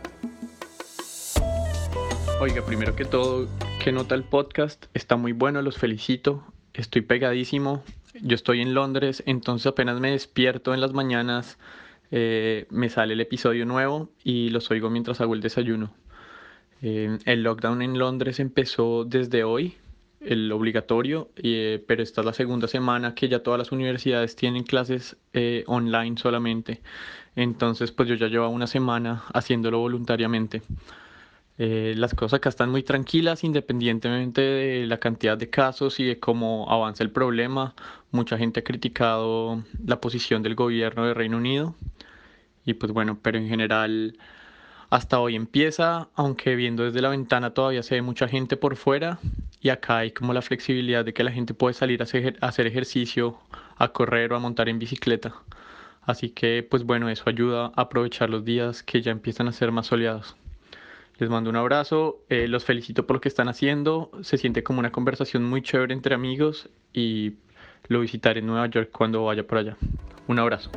Oiga, 2.40 2.64
primero 2.64 2.96
que 2.96 3.06
todo, 3.06 3.48
¿qué 3.84 3.92
nota 3.92 4.14
el 4.14 4.24
podcast? 4.24 4.86
Está 4.94 5.16
muy 5.16 5.32
bueno, 5.32 5.64
los 5.64 5.80
felicito. 5.80 6.44
Estoy 6.76 7.02
pegadísimo. 7.02 7.82
Yo 8.22 8.36
estoy 8.36 8.62
en 8.62 8.76
Londres, 8.76 9.24
entonces 9.26 9.66
apenas 9.66 10.00
me 10.00 10.12
despierto 10.12 10.76
en 10.76 10.82
las 10.82 10.94
mañanas, 10.94 11.58
eh, 12.12 12.68
me 12.70 12.90
sale 12.90 13.14
el 13.14 13.22
episodio 13.22 13.66
nuevo 13.66 14.10
y 14.24 14.50
los 14.50 14.70
oigo 14.70 14.92
mientras 14.92 15.22
hago 15.22 15.34
el 15.34 15.42
desayuno. 15.42 15.92
Eh, 16.82 17.18
el 17.26 17.44
lockdown 17.44 17.82
en 17.82 17.98
Londres 17.98 18.40
empezó 18.40 19.06
desde 19.06 19.44
hoy, 19.44 19.78
el 20.22 20.52
obligatorio, 20.52 21.30
eh, 21.38 21.84
pero 21.88 22.04
esta 22.04 22.22
es 22.22 22.26
la 22.26 22.34
segunda 22.34 22.68
semana 22.68 23.16
que 23.16 23.30
ya 23.30 23.44
todas 23.44 23.58
las 23.58 23.72
universidades 23.72 24.36
tienen 24.36 24.64
clases 24.64 25.18
online 25.68 26.18
solamente. 26.18 26.82
Entonces, 27.36 27.92
pues 27.92 28.10
yo 28.10 28.16
ya 28.16 28.28
llevo 28.28 28.50
una 28.50 28.68
semana 28.68 29.24
haciéndolo 29.34 29.80
voluntariamente. 29.80 30.64
Eh, 31.60 31.96
las 31.98 32.14
cosas 32.14 32.38
acá 32.38 32.50
están 32.50 32.70
muy 32.70 32.84
tranquilas 32.84 33.44
independientemente 33.44 34.42
de 34.42 34.86
la 34.86 35.00
cantidad 35.00 35.38
de 35.38 35.50
casos 35.50 36.00
y 36.00 36.04
de 36.04 36.20
cómo 36.20 36.68
avanza 36.70 37.04
el 37.04 37.12
problema. 37.12 37.74
Mucha 38.12 38.38
gente 38.38 38.60
ha 38.60 38.64
criticado 38.64 39.64
la 39.86 40.00
posición 40.00 40.44
del 40.44 40.56
gobierno 40.56 41.06
de 41.06 41.14
Reino 41.16 41.38
Unido. 41.38 41.76
Y 42.66 42.74
pues 42.76 42.92
bueno, 42.92 43.18
pero 43.22 43.38
en 43.40 43.48
general 43.48 44.18
hasta 44.90 45.20
hoy 45.20 45.36
empieza, 45.36 46.10
aunque 46.16 46.56
viendo 46.56 46.84
desde 46.84 47.02
la 47.02 47.10
ventana 47.10 47.54
todavía 47.54 47.84
se 47.84 47.96
ve 47.96 48.02
mucha 48.02 48.28
gente 48.28 48.56
por 48.56 48.76
fuera 48.76 49.20
y 49.62 49.70
acá 49.70 49.98
hay 49.98 50.12
como 50.12 50.34
la 50.34 50.42
flexibilidad 50.42 51.04
de 51.04 51.14
que 51.14 51.24
la 51.24 51.32
gente 51.32 51.54
puede 51.54 51.74
salir 51.74 52.02
a 52.02 52.06
hacer, 52.06 52.68
ejercicio, 52.68 53.38
a 53.78 53.90
correr 53.90 54.32
o 54.32 54.38
a 54.38 54.40
montar 54.40 54.70
en 54.70 54.80
bicicleta. 54.80 55.34
Así 56.04 56.30
que 56.30 56.64
pues 56.64 56.84
bueno, 56.84 57.10
eso 57.10 57.24
ayuda 57.28 57.72
a 57.76 57.82
aprovechar 57.82 58.30
los 58.30 58.46
días 58.46 58.82
que 58.82 59.02
ya 59.02 59.12
empiezan 59.12 59.48
a 59.50 59.52
ser 59.52 59.72
más 59.72 59.88
soleados. 59.88 60.36
Les 61.18 61.30
mando 61.30 61.50
un 61.50 61.56
abrazo, 61.56 62.20
eh, 62.30 62.48
los 62.48 62.64
felicito 62.64 63.08
por 63.08 63.16
lo 63.16 63.22
que 63.22 63.28
están 63.28 63.50
haciendo, 63.50 64.12
se 64.22 64.38
siente 64.38 64.64
como 64.64 64.80
una 64.80 64.92
conversación 64.92 65.44
muy 65.44 65.64
chévere 65.64 65.94
entre 65.94 66.16
amigos 66.16 66.70
y 66.94 67.34
lo 67.88 68.00
visitaré 68.02 68.40
en 68.40 68.48
Nueva 68.48 68.68
York 68.68 68.92
cuando 68.92 69.26
vaya 69.26 69.46
por 69.46 69.58
allá. 69.58 69.76
Un 70.28 70.40
abrazo. 70.40 70.70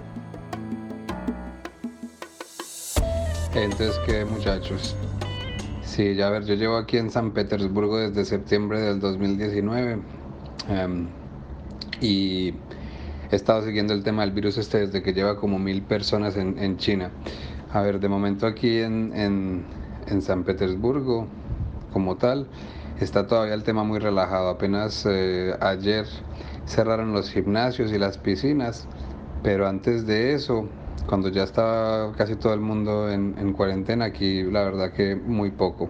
Entonces, 3.54 3.99
¿qué 4.07 4.25
muchachos? 4.25 4.95
Sí, 5.83 6.14
ya 6.14 6.30
ver, 6.30 6.45
yo 6.45 6.54
llevo 6.54 6.76
aquí 6.76 6.99
en 6.99 7.11
San 7.11 7.33
Petersburgo 7.33 7.99
desde 7.99 8.25
septiembre 8.25 8.80
del 8.80 9.00
2019 9.00 9.99
em, 10.69 11.09
y 12.00 12.54
he 13.30 13.37
estado 13.37 13.62
siguiendo 13.64 13.92
el 13.92 14.02
tema 14.02 14.23
del 14.23 14.33
virus 14.33 14.57
este 14.59 14.87
desde 14.87 15.02
que 15.02 15.12
lleva 15.12 15.37
como 15.37 15.59
mil 15.59 15.83
personas 15.83 16.37
en, 16.37 16.76
China. 16.76 17.11
A 17.73 17.83
ver, 17.83 18.00
de 18.00 18.09
momento 18.09 18.47
aquí 18.47 18.78
en 18.78 19.64
en 20.11 20.23
San 20.23 20.45
Petersburgo 20.45 21.26
como 21.92 22.16
tal 22.16 22.47
está 23.00 23.26
todavía 23.26 23.54
el 23.54 23.62
tema 23.62 23.85
muy 23.85 23.99
relajado. 23.99 24.49
Apenas 24.49 25.07
eh, 25.09 25.57
ayer 25.61 26.07
cerraron 26.66 27.12
los 27.12 27.30
gimnasios 27.30 27.92
y 27.92 27.99
las 27.99 28.19
piscinas, 28.19 28.87
pero 29.42 29.66
antes 29.66 30.07
de 30.07 30.35
eso, 30.35 30.69
cuando 31.07 31.28
ya 31.28 31.45
estaba 31.45 32.12
casi 32.12 32.37
todo 32.37 32.54
el 32.54 32.61
mundo 32.61 33.11
en, 33.11 33.52
cuarentena, 33.52 34.07
aquí 34.07 34.42
la 34.42 34.64
verdad 34.64 34.92
que 34.92 35.16
muy 35.16 35.50
poco. 35.50 35.88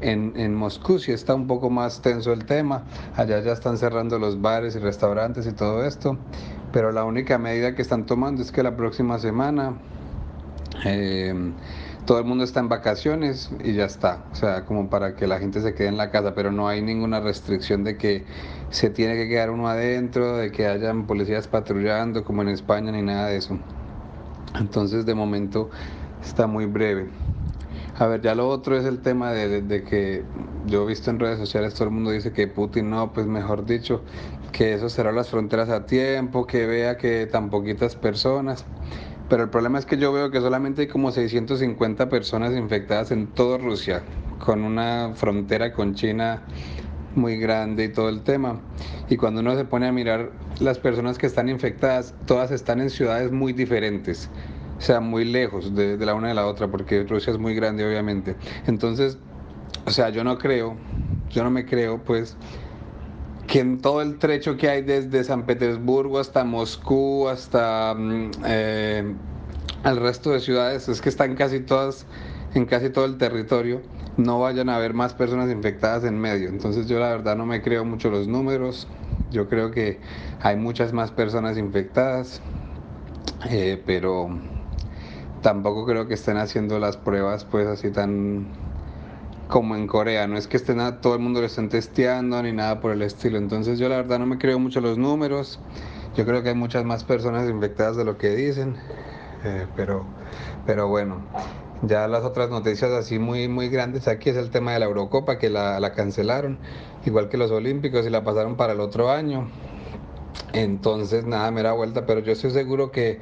En, 0.00 0.34
en, 0.36 0.54
Moscú 0.54 0.98
sí 0.98 1.12
está 1.12 1.34
un 1.34 1.46
poco 1.46 1.70
más 1.70 2.02
tenso 2.02 2.32
el 2.32 2.44
tema, 2.44 2.84
allá 3.16 3.40
ya 3.40 3.52
están 3.52 3.78
cerrando 3.78 4.18
los 4.18 4.40
bares 4.40 4.76
y 4.76 4.78
restaurantes 4.78 5.46
y 5.46 5.52
todo 5.52 5.84
esto, 5.84 6.18
pero 6.72 6.92
la 6.92 7.04
única 7.04 7.38
medida 7.38 7.74
que 7.74 7.82
están 7.82 8.04
tomando 8.04 8.42
es 8.42 8.52
que 8.52 8.62
la 8.62 8.76
próxima 8.76 9.18
semana... 9.18 9.78
Eh, 10.84 11.52
todo 12.06 12.18
el 12.18 12.24
mundo 12.24 12.44
está 12.44 12.60
en 12.60 12.68
vacaciones 12.68 13.50
y 13.62 13.72
ya 13.72 13.86
está. 13.86 14.24
O 14.32 14.34
sea, 14.34 14.64
como 14.64 14.90
para 14.90 15.16
que 15.16 15.26
la 15.26 15.38
gente 15.38 15.60
se 15.60 15.74
quede 15.74 15.88
en 15.88 15.96
la 15.96 16.10
casa, 16.10 16.34
pero 16.34 16.52
no 16.52 16.68
hay 16.68 16.82
ninguna 16.82 17.20
restricción 17.20 17.84
de 17.84 17.96
que 17.96 18.24
se 18.70 18.90
tiene 18.90 19.14
que 19.14 19.28
quedar 19.28 19.50
uno 19.50 19.68
adentro, 19.68 20.36
de 20.36 20.50
que 20.52 20.66
hayan 20.66 21.06
policías 21.06 21.48
patrullando 21.48 22.24
como 22.24 22.42
en 22.42 22.48
España, 22.48 22.92
ni 22.92 23.02
nada 23.02 23.28
de 23.28 23.36
eso. 23.36 23.58
Entonces, 24.58 25.04
de 25.04 25.14
momento, 25.14 25.70
está 26.22 26.46
muy 26.46 26.66
breve. 26.66 27.08
A 27.96 28.06
ver, 28.06 28.20
ya 28.22 28.34
lo 28.34 28.48
otro 28.48 28.76
es 28.76 28.84
el 28.84 29.00
tema 29.00 29.32
de, 29.32 29.62
de, 29.62 29.84
que 29.84 30.24
yo 30.66 30.82
he 30.82 30.86
visto 30.86 31.10
en 31.10 31.20
redes 31.20 31.38
sociales, 31.38 31.74
todo 31.74 31.84
el 31.84 31.90
mundo 31.94 32.10
dice 32.10 32.32
que 32.32 32.48
Putin 32.48 32.90
no, 32.90 33.12
pues 33.12 33.26
mejor 33.26 33.66
dicho, 33.66 34.02
que 34.50 34.74
eso 34.74 34.88
cerró 34.88 35.12
las 35.12 35.30
fronteras 35.30 35.68
a 35.68 35.86
tiempo, 35.86 36.46
que 36.46 36.66
vea 36.66 36.96
que 36.96 37.26
tan 37.26 37.50
poquitas 37.50 37.94
personas. 37.94 38.64
Pero 39.28 39.44
el 39.44 39.48
problema 39.50 39.78
es 39.78 39.86
que 39.86 39.96
yo 39.96 40.12
veo 40.12 40.30
que 40.30 40.40
solamente 40.40 40.82
hay 40.82 40.88
como 40.88 41.10
650 41.10 42.08
personas 42.08 42.52
infectadas 42.54 43.10
en 43.10 43.28
toda 43.28 43.58
Rusia, 43.58 44.02
con 44.44 44.62
una 44.62 45.12
frontera 45.14 45.72
con 45.72 45.94
China 45.94 46.42
muy 47.16 47.36
grande 47.38 47.84
y 47.84 47.88
todo 47.88 48.08
el 48.08 48.22
tema. 48.22 48.60
Y 49.08 49.16
cuando 49.16 49.40
uno 49.40 49.56
se 49.56 49.64
pone 49.64 49.86
a 49.86 49.92
mirar 49.92 50.30
las 50.60 50.78
personas 50.78 51.18
que 51.18 51.26
están 51.26 51.48
infectadas, 51.48 52.14
todas 52.26 52.50
están 52.50 52.80
en 52.80 52.90
ciudades 52.90 53.32
muy 53.32 53.52
diferentes, 53.52 54.30
o 54.78 54.80
sea, 54.80 55.00
muy 55.00 55.24
lejos 55.24 55.74
de, 55.74 55.96
la 55.98 56.14
una 56.14 56.28
de 56.28 56.34
la 56.34 56.46
otra, 56.46 56.68
porque 56.68 57.04
Rusia 57.04 57.32
es 57.32 57.38
muy 57.38 57.54
grande, 57.54 57.86
obviamente. 57.86 58.36
Entonces, 58.66 59.18
o 59.86 59.90
sea, 59.90 60.10
yo 60.10 60.24
no 60.24 60.38
creo, 60.38 60.76
yo 61.30 61.44
no 61.44 61.50
me 61.50 61.66
creo, 61.66 62.02
pues, 62.02 62.36
que 63.46 63.60
en 63.60 63.80
todo 63.80 64.00
el 64.00 64.18
trecho 64.18 64.56
que 64.56 64.68
hay 64.68 64.82
desde 64.82 65.22
San 65.24 65.44
Petersburgo 65.44 66.18
hasta 66.18 66.44
Moscú, 66.44 67.28
hasta 67.28 67.94
mm, 67.94 68.30
eh, 68.46 69.14
el 69.84 69.96
resto 69.98 70.30
de 70.30 70.40
ciudades, 70.40 70.88
es 70.88 71.00
que 71.00 71.08
están 71.08 71.34
casi 71.34 71.60
todas, 71.60 72.06
en 72.54 72.66
casi 72.66 72.90
todo 72.90 73.04
el 73.04 73.18
territorio, 73.18 73.82
no 74.16 74.40
vayan 74.40 74.68
a 74.68 74.76
haber 74.76 74.94
más 74.94 75.14
personas 75.14 75.50
infectadas 75.50 76.04
en 76.04 76.18
medio. 76.18 76.48
Entonces 76.48 76.86
yo 76.86 76.98
la 77.00 77.08
verdad 77.08 77.36
no 77.36 77.46
me 77.46 77.62
creo 77.62 77.84
mucho 77.84 78.10
los 78.10 78.28
números, 78.28 78.86
yo 79.30 79.48
creo 79.48 79.70
que 79.70 80.00
hay 80.40 80.56
muchas 80.56 80.92
más 80.92 81.10
personas 81.10 81.58
infectadas, 81.58 82.40
eh, 83.50 83.82
pero 83.84 84.28
tampoco 85.42 85.84
creo 85.84 86.06
que 86.06 86.14
estén 86.14 86.36
haciendo 86.36 86.78
las 86.78 86.96
pruebas 86.96 87.44
pues 87.44 87.66
así 87.66 87.90
tan 87.90 88.46
como 89.48 89.76
en 89.76 89.86
Corea, 89.86 90.26
no 90.26 90.38
es 90.38 90.48
que 90.48 90.56
estén 90.56 90.80
a, 90.80 91.00
todo 91.00 91.14
el 91.14 91.20
mundo 91.20 91.40
lo 91.40 91.46
estén 91.46 91.68
testeando 91.68 92.42
ni 92.42 92.52
nada 92.52 92.80
por 92.80 92.92
el 92.92 93.02
estilo, 93.02 93.36
entonces 93.36 93.78
yo 93.78 93.88
la 93.88 93.96
verdad 93.96 94.18
no 94.18 94.26
me 94.26 94.38
creo 94.38 94.58
mucho 94.58 94.80
los 94.80 94.96
números, 94.96 95.60
yo 96.16 96.24
creo 96.24 96.42
que 96.42 96.48
hay 96.50 96.54
muchas 96.54 96.84
más 96.84 97.04
personas 97.04 97.48
infectadas 97.48 97.96
de 97.96 98.04
lo 98.04 98.16
que 98.16 98.30
dicen, 98.34 98.76
eh, 99.44 99.66
pero, 99.76 100.06
pero 100.64 100.88
bueno, 100.88 101.20
ya 101.86 102.08
las 102.08 102.24
otras 102.24 102.50
noticias 102.50 102.90
así 102.90 103.18
muy, 103.18 103.48
muy 103.48 103.68
grandes 103.68 104.08
aquí 104.08 104.30
es 104.30 104.36
el 104.36 104.50
tema 104.50 104.72
de 104.72 104.78
la 104.78 104.86
Eurocopa, 104.86 105.38
que 105.38 105.50
la, 105.50 105.80
la 105.80 105.92
cancelaron, 105.92 106.58
igual 107.04 107.28
que 107.28 107.36
los 107.36 107.50
Olímpicos 107.50 108.06
y 108.06 108.10
la 108.10 108.24
pasaron 108.24 108.56
para 108.56 108.72
el 108.72 108.80
otro 108.80 109.10
año. 109.10 109.48
Entonces, 110.52 111.26
nada, 111.26 111.50
me 111.50 111.62
da 111.62 111.72
vuelta, 111.72 112.06
pero 112.06 112.20
yo 112.20 112.32
estoy 112.32 112.50
seguro 112.50 112.90
que 112.90 113.20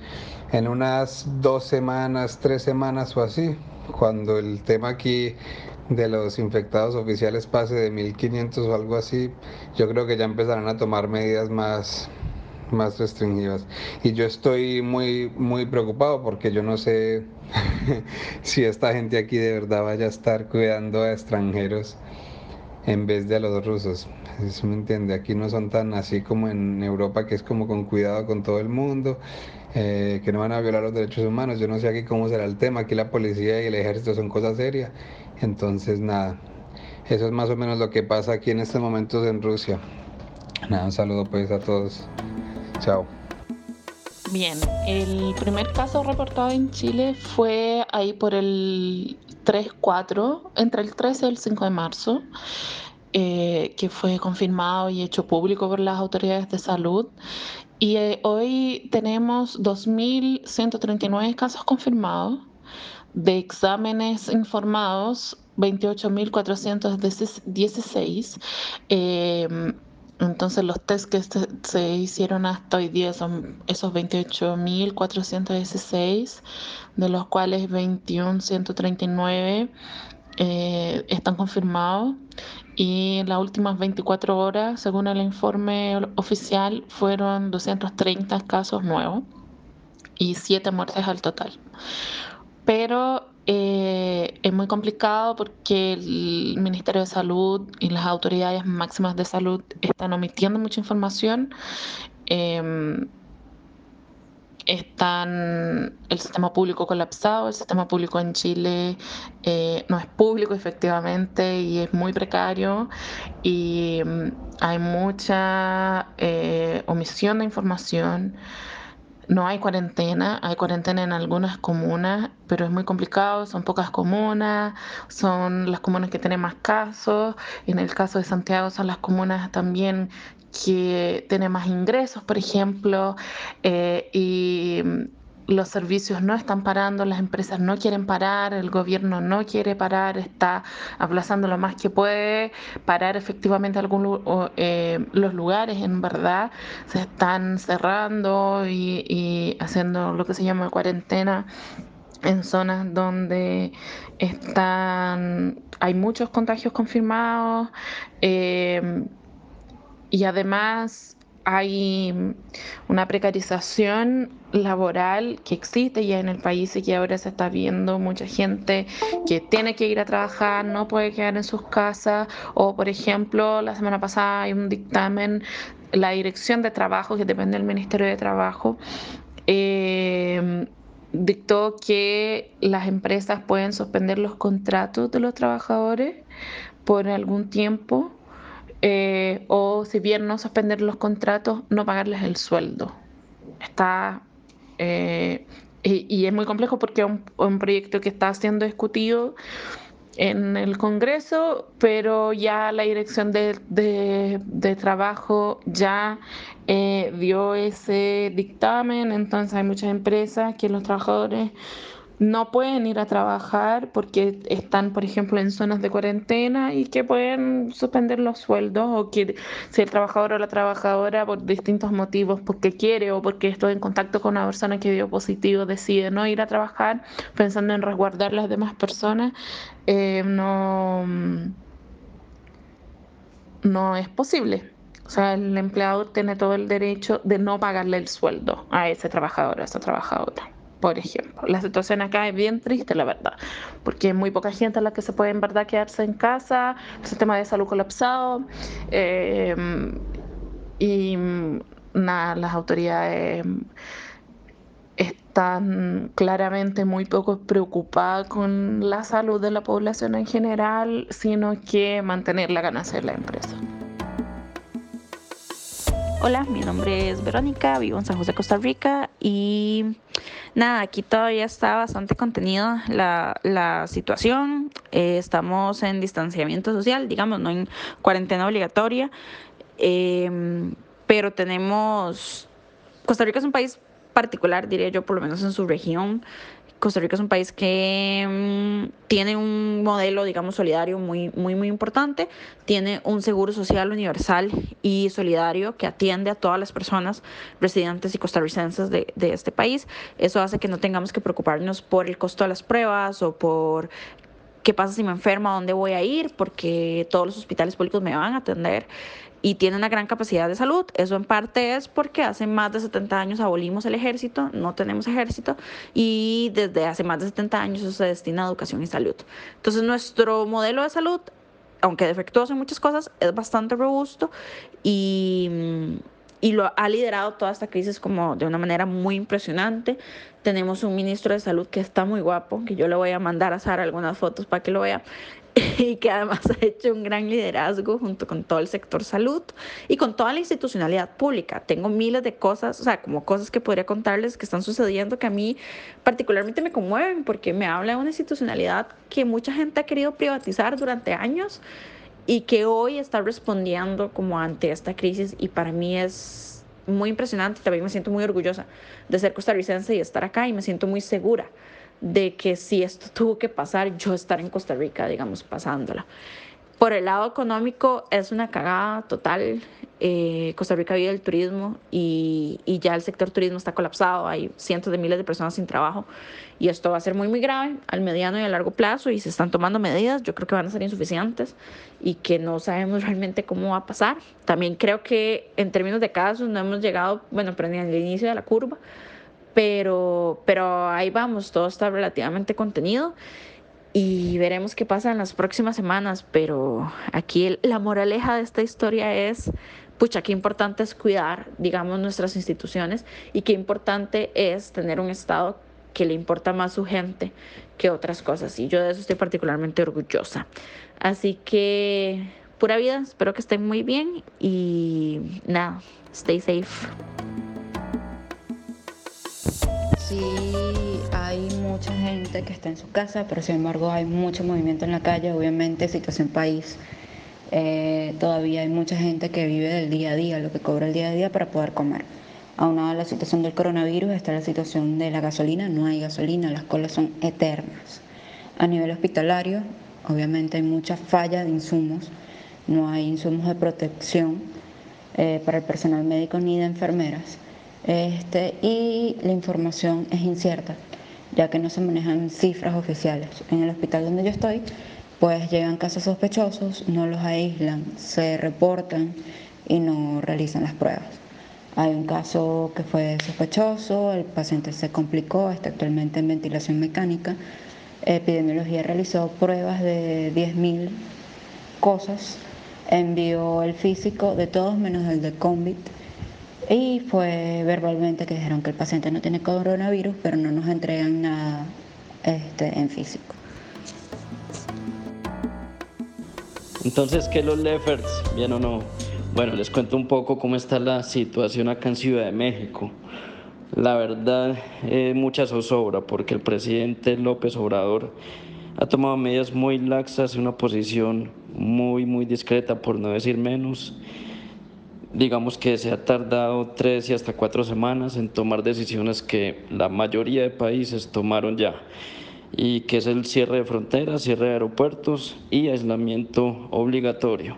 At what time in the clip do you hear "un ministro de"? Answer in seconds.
330.84-331.40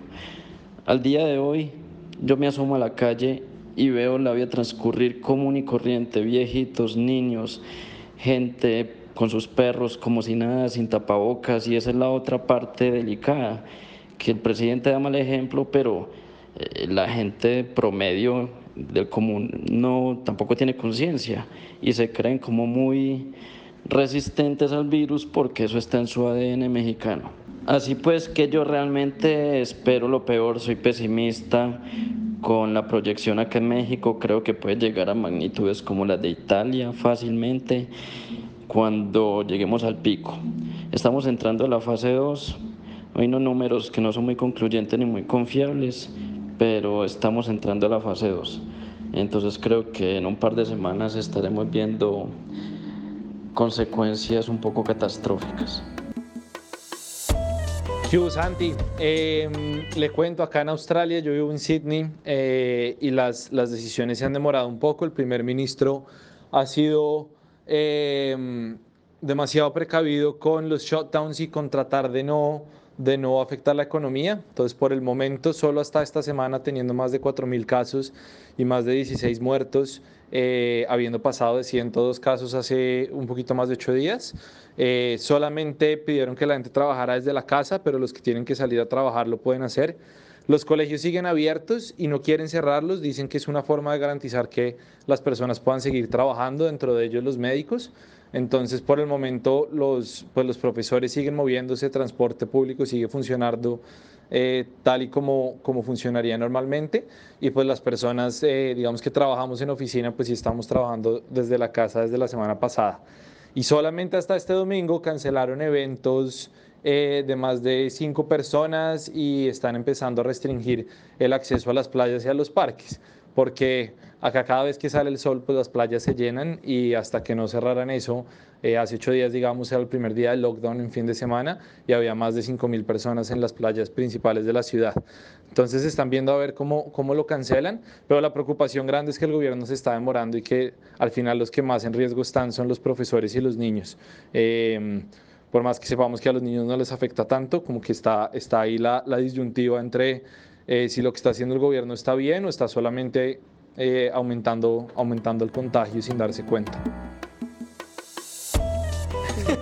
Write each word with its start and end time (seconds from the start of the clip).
Al 0.86 1.02
día 1.02 1.24
de 1.26 1.38
hoy 1.38 1.72
yo 2.20 2.36
me 2.36 2.46
asomo 2.46 2.76
a 2.76 2.78
la 2.78 2.94
calle 2.94 3.42
y 3.76 3.90
veo 3.90 4.18
la 4.18 4.32
vida 4.32 4.48
transcurrir 4.48 5.20
común 5.20 5.56
y 5.56 5.64
corriente, 5.64 6.22
viejitos, 6.22 6.96
niños, 6.96 7.60
gente 8.18 8.94
con 9.14 9.30
sus 9.30 9.46
perros 9.46 9.96
como 9.96 10.22
si 10.22 10.34
nada, 10.34 10.68
sin 10.68 10.88
tapabocas 10.88 11.68
y 11.68 11.76
esa 11.76 11.90
es 11.90 11.96
la 11.96 12.08
otra 12.08 12.46
parte 12.46 12.90
delicada, 12.90 13.64
que 14.18 14.32
el 14.32 14.38
presidente 14.38 14.90
da 14.90 14.98
mal 14.98 15.14
ejemplo, 15.14 15.70
pero 15.70 16.10
la 16.88 17.08
gente 17.08 17.64
promedio 17.64 18.48
del 18.76 19.08
común 19.08 19.50
no 19.70 20.22
tampoco 20.24 20.56
tiene 20.56 20.76
conciencia 20.76 21.46
y 21.80 21.92
se 21.92 22.10
creen 22.10 22.38
como 22.38 22.66
muy 22.66 23.32
resistentes 23.86 24.72
al 24.72 24.88
virus 24.88 25.26
porque 25.26 25.64
eso 25.64 25.78
está 25.78 25.98
en 25.98 26.06
su 26.06 26.26
ADN 26.26 26.70
mexicano. 26.72 27.30
Así 27.66 27.94
pues 27.94 28.28
que 28.28 28.48
yo 28.48 28.64
realmente 28.64 29.60
espero 29.60 30.08
lo 30.08 30.24
peor, 30.24 30.60
soy 30.60 30.76
pesimista 30.76 31.80
con 32.40 32.74
la 32.74 32.86
proyección 32.88 33.38
acá 33.38 33.58
en 33.58 33.68
México, 33.68 34.18
creo 34.18 34.42
que 34.42 34.52
puede 34.52 34.76
llegar 34.76 35.08
a 35.08 35.14
magnitudes 35.14 35.80
como 35.80 36.04
las 36.04 36.20
de 36.20 36.28
Italia 36.28 36.92
fácilmente 36.92 37.88
cuando 38.66 39.42
lleguemos 39.42 39.82
al 39.82 39.96
pico. 39.96 40.36
Estamos 40.92 41.26
entrando 41.26 41.64
a 41.64 41.68
la 41.68 41.80
fase 41.80 42.12
2, 42.12 42.56
hay 43.14 43.26
unos 43.26 43.40
números 43.40 43.90
que 43.90 44.00
no 44.00 44.12
son 44.12 44.26
muy 44.26 44.36
concluyentes 44.36 44.98
ni 44.98 45.06
muy 45.06 45.22
confiables, 45.22 46.14
pero 46.58 47.04
estamos 47.04 47.48
entrando 47.48 47.86
a 47.86 47.90
la 47.90 48.00
fase 48.00 48.28
2. 48.28 48.62
Entonces 49.12 49.58
creo 49.58 49.92
que 49.92 50.16
en 50.16 50.26
un 50.26 50.36
par 50.36 50.54
de 50.54 50.66
semanas 50.66 51.14
estaremos 51.14 51.70
viendo 51.70 52.28
consecuencias 53.54 54.48
un 54.48 54.60
poco 54.60 54.82
catastróficas. 54.82 55.82
Yo, 58.10 58.30
Santi, 58.30 58.74
em, 58.98 59.88
le 59.96 60.10
cuento, 60.10 60.42
acá 60.42 60.60
en 60.60 60.68
Australia, 60.68 61.18
yo 61.18 61.32
vivo 61.32 61.50
en 61.50 61.58
Sydney 61.58 62.10
eh, 62.24 62.96
y 63.00 63.10
las, 63.10 63.52
las 63.52 63.72
decisiones 63.72 64.18
se 64.18 64.24
han 64.24 64.32
demorado 64.32 64.68
un 64.68 64.78
poco. 64.78 65.04
El 65.04 65.10
primer 65.10 65.42
ministro 65.42 66.04
ha 66.52 66.66
sido 66.66 67.30
em, 67.66 68.78
demasiado 69.20 69.72
precavido 69.72 70.38
con 70.38 70.68
los 70.68 70.84
shutdowns 70.84 71.40
y 71.40 71.48
con 71.48 71.70
tratar 71.70 72.12
de 72.12 72.22
no, 72.22 72.66
de 72.98 73.18
no 73.18 73.40
afectar 73.40 73.74
la 73.74 73.82
economía. 73.82 74.42
Entonces, 74.48 74.74
por 74.74 74.92
el 74.92 75.00
momento, 75.00 75.52
solo 75.52 75.80
hasta 75.80 76.02
esta 76.02 76.22
semana, 76.22 76.62
teniendo 76.62 76.94
más 76.94 77.12
de 77.12 77.20
4.000 77.20 77.66
casos 77.66 78.12
y 78.56 78.64
más 78.64 78.84
de 78.84 78.92
16 78.92 79.40
muertos, 79.40 80.02
eh, 80.32 80.86
habiendo 80.88 81.22
pasado 81.22 81.56
de 81.58 81.64
102 81.64 82.18
casos 82.20 82.54
hace 82.54 83.08
un 83.12 83.26
poquito 83.26 83.54
más 83.54 83.68
de 83.68 83.74
8 83.74 83.92
días. 83.94 84.34
Eh, 84.76 85.16
solamente 85.18 85.96
pidieron 85.96 86.34
que 86.34 86.46
la 86.46 86.54
gente 86.54 86.70
trabajara 86.70 87.14
desde 87.14 87.32
la 87.32 87.46
casa, 87.46 87.82
pero 87.82 87.98
los 87.98 88.12
que 88.12 88.20
tienen 88.20 88.44
que 88.44 88.54
salir 88.54 88.80
a 88.80 88.86
trabajar 88.86 89.28
lo 89.28 89.38
pueden 89.38 89.62
hacer. 89.62 89.96
Los 90.46 90.64
colegios 90.64 91.00
siguen 91.00 91.24
abiertos 91.24 91.94
y 91.96 92.08
no 92.08 92.20
quieren 92.20 92.50
cerrarlos, 92.50 93.00
dicen 93.00 93.28
que 93.28 93.38
es 93.38 93.48
una 93.48 93.62
forma 93.62 93.94
de 93.94 93.98
garantizar 93.98 94.50
que 94.50 94.76
las 95.06 95.22
personas 95.22 95.58
puedan 95.58 95.80
seguir 95.80 96.10
trabajando, 96.10 96.66
dentro 96.66 96.94
de 96.94 97.06
ellos 97.06 97.24
los 97.24 97.38
médicos. 97.38 97.92
Entonces, 98.34 98.82
por 98.82 98.98
el 98.98 99.06
momento, 99.06 99.68
los, 99.72 100.26
pues 100.34 100.44
los 100.44 100.58
profesores 100.58 101.12
siguen 101.12 101.36
moviéndose, 101.36 101.88
transporte 101.88 102.46
público 102.46 102.84
sigue 102.84 103.06
funcionando 103.06 103.80
eh, 104.28 104.66
tal 104.82 105.02
y 105.02 105.08
como, 105.08 105.58
como 105.62 105.84
funcionaría 105.84 106.36
normalmente 106.36 107.06
y 107.40 107.50
pues 107.50 107.64
las 107.64 107.80
personas, 107.80 108.42
eh, 108.42 108.74
digamos 108.74 109.00
que 109.00 109.10
trabajamos 109.10 109.60
en 109.60 109.70
oficina, 109.70 110.10
pues 110.10 110.26
sí 110.26 110.34
estamos 110.34 110.66
trabajando 110.66 111.22
desde 111.30 111.56
la 111.58 111.70
casa 111.70 112.00
desde 112.00 112.18
la 112.18 112.26
semana 112.26 112.58
pasada. 112.58 112.98
Y 113.54 113.62
solamente 113.62 114.16
hasta 114.16 114.34
este 114.34 114.52
domingo 114.52 115.00
cancelaron 115.00 115.62
eventos 115.62 116.50
eh, 116.82 117.22
de 117.24 117.36
más 117.36 117.62
de 117.62 117.88
cinco 117.88 118.26
personas 118.26 119.08
y 119.14 119.46
están 119.46 119.76
empezando 119.76 120.22
a 120.22 120.24
restringir 120.24 120.88
el 121.20 121.32
acceso 121.32 121.70
a 121.70 121.72
las 121.72 121.88
playas 121.88 122.24
y 122.24 122.28
a 122.28 122.34
los 122.34 122.50
parques, 122.50 123.00
porque 123.34 123.94
acá 124.20 124.44
cada 124.44 124.64
vez 124.64 124.78
que 124.78 124.88
sale 124.88 125.10
el 125.10 125.18
sol, 125.18 125.42
pues 125.44 125.56
las 125.56 125.68
playas 125.68 126.02
se 126.02 126.14
llenan 126.14 126.60
y 126.62 126.94
hasta 126.94 127.22
que 127.22 127.34
no 127.34 127.46
cerraran 127.46 127.90
eso, 127.90 128.24
eh, 128.62 128.78
hace 128.78 128.94
ocho 128.96 129.10
días, 129.10 129.32
digamos, 129.32 129.70
era 129.70 129.82
el 129.82 129.88
primer 129.88 130.14
día 130.14 130.30
del 130.30 130.40
lockdown 130.40 130.80
en 130.80 130.90
fin 130.90 131.04
de 131.04 131.12
semana 131.12 131.58
y 131.86 131.92
había 131.92 132.14
más 132.14 132.34
de 132.34 132.40
5.000 132.40 132.84
personas 132.86 133.30
en 133.30 133.42
las 133.42 133.52
playas 133.52 133.90
principales 133.90 134.46
de 134.46 134.54
la 134.54 134.62
ciudad. 134.62 134.94
Entonces 135.50 135.84
están 135.84 136.08
viendo 136.08 136.32
a 136.32 136.38
ver 136.38 136.54
cómo, 136.54 136.90
cómo 136.90 137.14
lo 137.14 137.26
cancelan, 137.26 137.82
pero 138.08 138.22
la 138.22 138.32
preocupación 138.32 138.86
grande 138.86 139.10
es 139.10 139.18
que 139.18 139.26
el 139.26 139.32
gobierno 139.32 139.66
se 139.66 139.74
está 139.74 139.92
demorando 139.92 140.38
y 140.38 140.42
que 140.42 140.72
al 140.98 141.10
final 141.10 141.38
los 141.38 141.50
que 141.50 141.60
más 141.60 141.84
en 141.84 141.92
riesgo 141.92 142.22
están 142.22 142.52
son 142.52 142.66
los 142.66 142.80
profesores 142.80 143.34
y 143.34 143.42
los 143.42 143.58
niños. 143.58 143.98
Eh, 144.32 145.04
por 145.54 145.62
más 145.62 145.78
que 145.78 145.86
sepamos 145.86 146.20
que 146.20 146.28
a 146.28 146.32
los 146.32 146.42
niños 146.42 146.66
no 146.66 146.76
les 146.76 146.90
afecta 146.90 147.26
tanto, 147.26 147.62
como 147.62 147.80
que 147.80 147.92
está, 147.92 148.30
está 148.32 148.62
ahí 148.62 148.78
la, 148.78 149.04
la 149.06 149.18
disyuntiva 149.18 149.78
entre 149.78 150.24
eh, 150.66 150.88
si 150.88 151.02
lo 151.02 151.12
que 151.12 151.16
está 151.18 151.30
haciendo 151.30 151.54
el 151.54 151.60
gobierno 151.60 151.94
está 151.94 152.14
bien 152.14 152.44
o 152.44 152.48
está 152.48 152.68
solamente 152.68 153.40
eh, 153.76 154.10
aumentando, 154.12 154.88
aumentando 154.94 155.44
el 155.44 155.52
contagio 155.52 156.00
sin 156.02 156.16
darse 156.18 156.44
cuenta. 156.44 156.82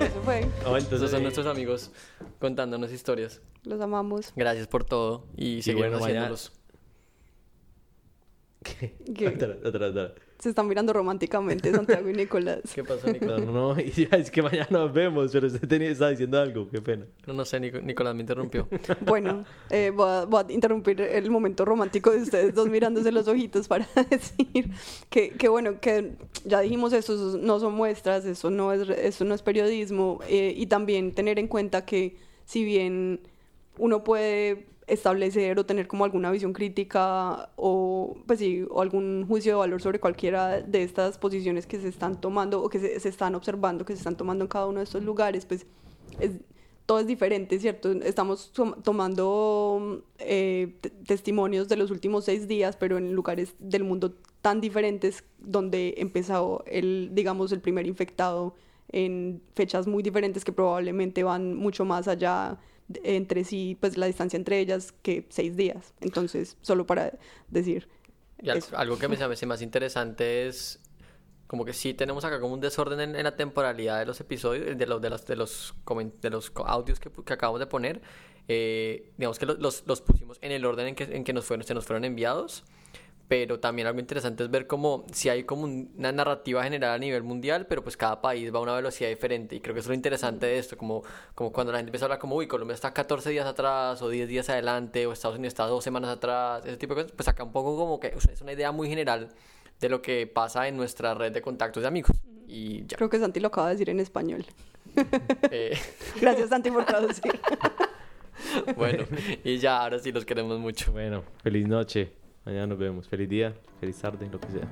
Eso 0.01 0.21
fue. 0.25 0.47
Oh, 0.67 0.77
entonces 0.77 1.11
son 1.11 1.23
nuestros 1.23 1.47
amigos 1.47 1.91
contándonos 2.39 2.93
historias. 2.93 3.41
Los 3.65 3.81
amamos. 3.81 4.33
Gracias 4.37 4.67
por 4.69 4.85
todo 4.85 5.25
y 5.37 5.63
seguimos 5.63 5.89
bueno, 5.91 6.01
mañana- 6.01 6.21
haciéndolos. 6.27 6.53
¿Qué? 8.63 9.29
Otra, 9.35 9.57
otra, 9.65 9.87
otra. 9.89 10.15
Se 10.43 10.49
están 10.49 10.67
mirando 10.67 10.93
románticamente 10.93 11.71
Santiago 11.73 12.11
y 12.11 12.15
Nicolás. 12.15 12.63
¿Qué 12.75 12.83
pasó, 12.83 13.07
No, 13.07 13.13
Nicolás? 13.13 13.41
no, 13.45 13.53
no, 13.75 13.81
y 13.81 13.91
ya, 13.93 14.17
es 14.17 14.29
que 14.29 14.43
mañana 14.43 14.67
nos 14.71 14.93
vemos, 14.93 15.31
pero 15.31 15.47
usted 15.47 15.69
tenía, 15.69 15.89
estaba 15.89 16.11
diciendo 16.11 16.41
algo, 16.41 16.69
qué 16.69 16.83
pena. 16.83 17.07
No, 17.29 17.33
no 17.35 17.45
sé, 17.45 17.61
Nico- 17.61 17.81
Nicolás 17.81 18.13
me 18.17 18.23
interrumpió. 18.23 18.67
Bueno, 19.07 19.45
eh, 19.71 19.93
voy, 19.95 20.09
a, 20.09 20.25
voy 20.25 20.43
a 20.49 20.53
interrumpir 20.53 21.01
el 21.01 21.31
momento 21.31 21.65
romántico 21.65 22.11
de 22.11 22.23
ustedes 22.23 22.55
dos 22.57 22.69
mirándose 22.69 23.13
los 23.13 23.29
ojitos 23.29 23.69
para 23.69 23.87
decir 24.11 24.69
que, 25.09 25.31
que 25.31 25.49
bueno, 25.49 25.79
que 25.81 26.15
ya 26.45 26.61
dijimos 26.61 26.93
eso, 26.93 27.15
eso 27.15 27.39
no 27.39 27.61
son 27.61 27.75
muestras, 27.75 28.25
eso 28.25 28.51
no 28.51 28.73
es, 28.73 28.89
eso 28.89 29.25
no 29.25 29.37
es 29.37 29.43
periodismo 29.43 30.19
eh, 30.29 30.53
y 30.57 30.67
también 30.67 31.13
tener 31.13 31.39
en 31.39 31.47
cuenta 31.47 31.85
que 31.85 32.17
si 32.47 32.65
bien 32.65 33.21
uno 33.79 34.03
puede 34.03 34.67
establecer 34.93 35.59
o 35.59 35.65
tener 35.67 35.87
como 35.89 36.05
alguna 36.05 36.31
visión 36.31 36.53
crítica 36.53 37.51
o 37.57 38.17
pues 38.27 38.39
sí, 38.39 38.65
o 38.71 38.81
algún 38.83 39.25
juicio 39.27 39.53
de 39.53 39.57
valor 39.59 39.81
sobre 39.81 39.99
cualquiera 40.01 40.61
de 40.61 40.83
estas 40.83 41.19
posiciones 41.19 41.67
que 41.67 41.79
se 41.81 41.89
están 41.89 42.21
tomando 42.21 42.63
o 42.63 42.69
que 42.69 42.79
se, 42.79 43.01
se 43.01 43.09
están 43.09 43.35
observando 43.35 43.85
que 43.85 43.95
se 43.95 43.99
están 43.99 44.17
tomando 44.17 44.45
en 44.45 44.49
cada 44.49 44.67
uno 44.67 44.79
de 44.79 44.85
estos 44.85 45.03
lugares, 45.03 45.47
pues 45.47 45.67
es, 46.21 46.33
todo 46.87 46.99
es 46.99 47.07
diferente, 47.07 47.59
¿cierto? 47.59 47.93
Estamos 47.93 48.53
tom- 48.53 48.83
tomando 48.83 50.03
eh, 50.19 50.77
te- 50.81 50.91
testimonios 50.91 51.69
de 51.69 51.77
los 51.77 51.91
últimos 51.91 52.25
seis 52.25 52.47
días, 52.49 52.77
pero 52.77 52.99
en 52.99 53.13
lugares 53.15 53.55
del 53.59 53.85
mundo 53.85 54.15
tan 54.43 54.61
diferentes 54.61 55.25
donde 55.39 55.95
empezó 55.99 56.65
el, 56.67 57.11
digamos, 57.13 57.53
el 57.53 57.61
primer 57.61 57.87
infectado 57.87 58.55
en 58.91 59.41
fechas 59.55 59.87
muy 59.87 60.03
diferentes 60.03 60.45
que 60.45 60.53
probablemente 60.53 61.23
van 61.23 61.55
mucho 61.55 61.85
más 61.85 62.09
allá 62.09 62.59
entre 63.05 63.45
sí, 63.45 63.77
pues 63.81 63.97
la 63.97 64.07
distancia 64.07 64.37
entre 64.37 64.59
ellas 64.59 64.93
que 65.03 65.27
seis 65.31 65.57
días. 65.57 65.95
Entonces, 66.01 66.57
solo 66.63 66.87
para 66.87 67.13
decir. 67.49 67.89
Y 68.43 68.51
al- 68.51 68.59
eso. 68.59 68.77
algo 68.77 68.99
que 68.99 69.09
me 69.09 69.17
parece 69.17 69.47
más 69.47 69.63
interesante 69.63 70.47
es 70.49 70.81
como 71.47 71.65
que 71.65 71.73
sí 71.75 71.93
tenemos 71.95 72.25
acá 72.25 72.41
como 72.41 72.55
un 72.55 72.61
desorden 72.61 72.99
en, 73.01 73.15
en 73.17 73.25
la 73.25 73.37
temporalidad 73.37 73.99
de 73.99 74.07
los 74.07 74.19
episodios, 74.21 74.77
de 74.79 74.87
los, 74.87 75.03
de 75.03 75.11
los, 75.11 75.27
de 75.27 75.37
los, 75.37 75.75
de 76.21 76.31
los 76.31 76.53
audios 76.67 76.99
que, 76.99 77.11
que 77.11 77.33
acabamos 77.33 77.61
de 77.61 77.67
poner. 77.67 78.01
Eh, 78.49 79.13
digamos 79.19 79.39
que 79.39 79.47
los, 79.47 79.59
los, 79.59 79.85
los 79.87 80.01
pusimos 80.01 80.39
en 80.41 80.51
el 80.53 80.65
orden 80.65 80.89
en 80.89 80.95
que, 80.95 81.05
en 81.05 81.25
que 81.25 81.33
nos 81.33 81.45
fueron, 81.45 81.65
se 81.67 81.75
nos 81.75 81.85
fueron 81.87 82.05
enviados. 82.05 82.65
Pero 83.33 83.59
también 83.61 83.89
algo 83.89 83.99
interesante 83.99 84.45
es 84.45 84.51
ver 84.51 84.67
como 84.67 85.07
si 85.11 85.31
hay 85.31 85.45
como 85.45 85.63
un- 85.63 85.91
una 85.97 86.13
narrativa 86.13 86.63
general 86.65 86.91
a 86.91 86.99
nivel 86.99 87.23
mundial, 87.23 87.65
pero 87.67 87.83
pues 87.83 87.97
cada 87.97 88.21
país 88.21 88.53
va 88.55 88.59
a 88.59 88.61
una 88.61 88.75
velocidad 88.75 89.09
diferente. 89.09 89.57
Y 89.57 89.61
creo 89.61 89.73
que 89.73 89.81
eso 89.81 89.87
es 89.87 89.89
lo 89.89 89.95
interesante 89.95 90.45
de 90.45 90.59
esto, 90.59 90.77
como, 90.77 91.03
como 91.35 91.51
cuando 91.51 91.73
la 91.73 91.79
gente 91.79 91.89
empieza 91.89 92.05
a 92.05 92.09
hablar 92.09 92.19
como, 92.19 92.37
uy, 92.37 92.47
Colombia 92.47 92.75
está 92.75 92.93
14 92.93 93.31
días 93.31 93.47
atrás 93.47 94.03
o 94.03 94.11
10 94.11 94.29
días 94.29 94.51
adelante, 94.51 95.07
o 95.07 95.13
Estados 95.15 95.39
Unidos 95.39 95.53
está 95.53 95.65
dos 95.65 95.83
semanas 95.83 96.11
atrás, 96.11 96.63
ese 96.67 96.77
tipo 96.77 96.95
de 96.95 97.05
cosas, 97.05 97.17
pues 97.17 97.27
acá 97.27 97.43
un 97.43 97.53
poco 97.53 97.75
como 97.75 97.99
que 97.99 98.09
o 98.15 98.21
sea, 98.21 98.35
es 98.35 98.43
una 98.43 98.53
idea 98.53 98.71
muy 98.71 98.91
general 98.91 99.31
de 99.81 99.89
lo 99.89 100.03
que 100.03 100.27
pasa 100.27 100.69
en 100.69 100.77
nuestra 100.77 101.15
red 101.15 101.33
de 101.33 101.41
contactos 101.41 101.83
de 101.85 101.87
amigos. 101.89 102.11
Y 102.47 102.85
ya. 102.85 102.99
Creo 102.99 103.09
que 103.09 103.19
Santi 103.19 103.41
lo 103.41 103.49
acaba 103.49 103.69
de 103.69 103.75
decir 103.77 103.89
en 103.89 104.01
español. 104.01 104.45
Eh, 105.51 105.73
Gracias, 106.21 106.51
Santi, 106.51 106.71
por 106.71 106.85
traducir. 106.85 107.41
bueno, 108.77 109.05
y 109.43 109.57
ya, 109.57 109.81
ahora 109.85 109.99
sí 110.01 110.13
los 110.13 110.27
queremos 110.27 110.59
mucho. 110.59 110.93
Bueno, 110.93 111.23
feliz 111.43 111.67
noche. 111.67 112.21
Mañana 112.45 112.67
nos 112.69 112.79
vemos. 112.79 113.09
Feliz 113.09 113.29
día, 113.29 113.55
feliz 113.81 113.99
tarde, 114.01 114.29
lo 114.31 114.41
que 114.41 114.49
sea. 114.49 114.69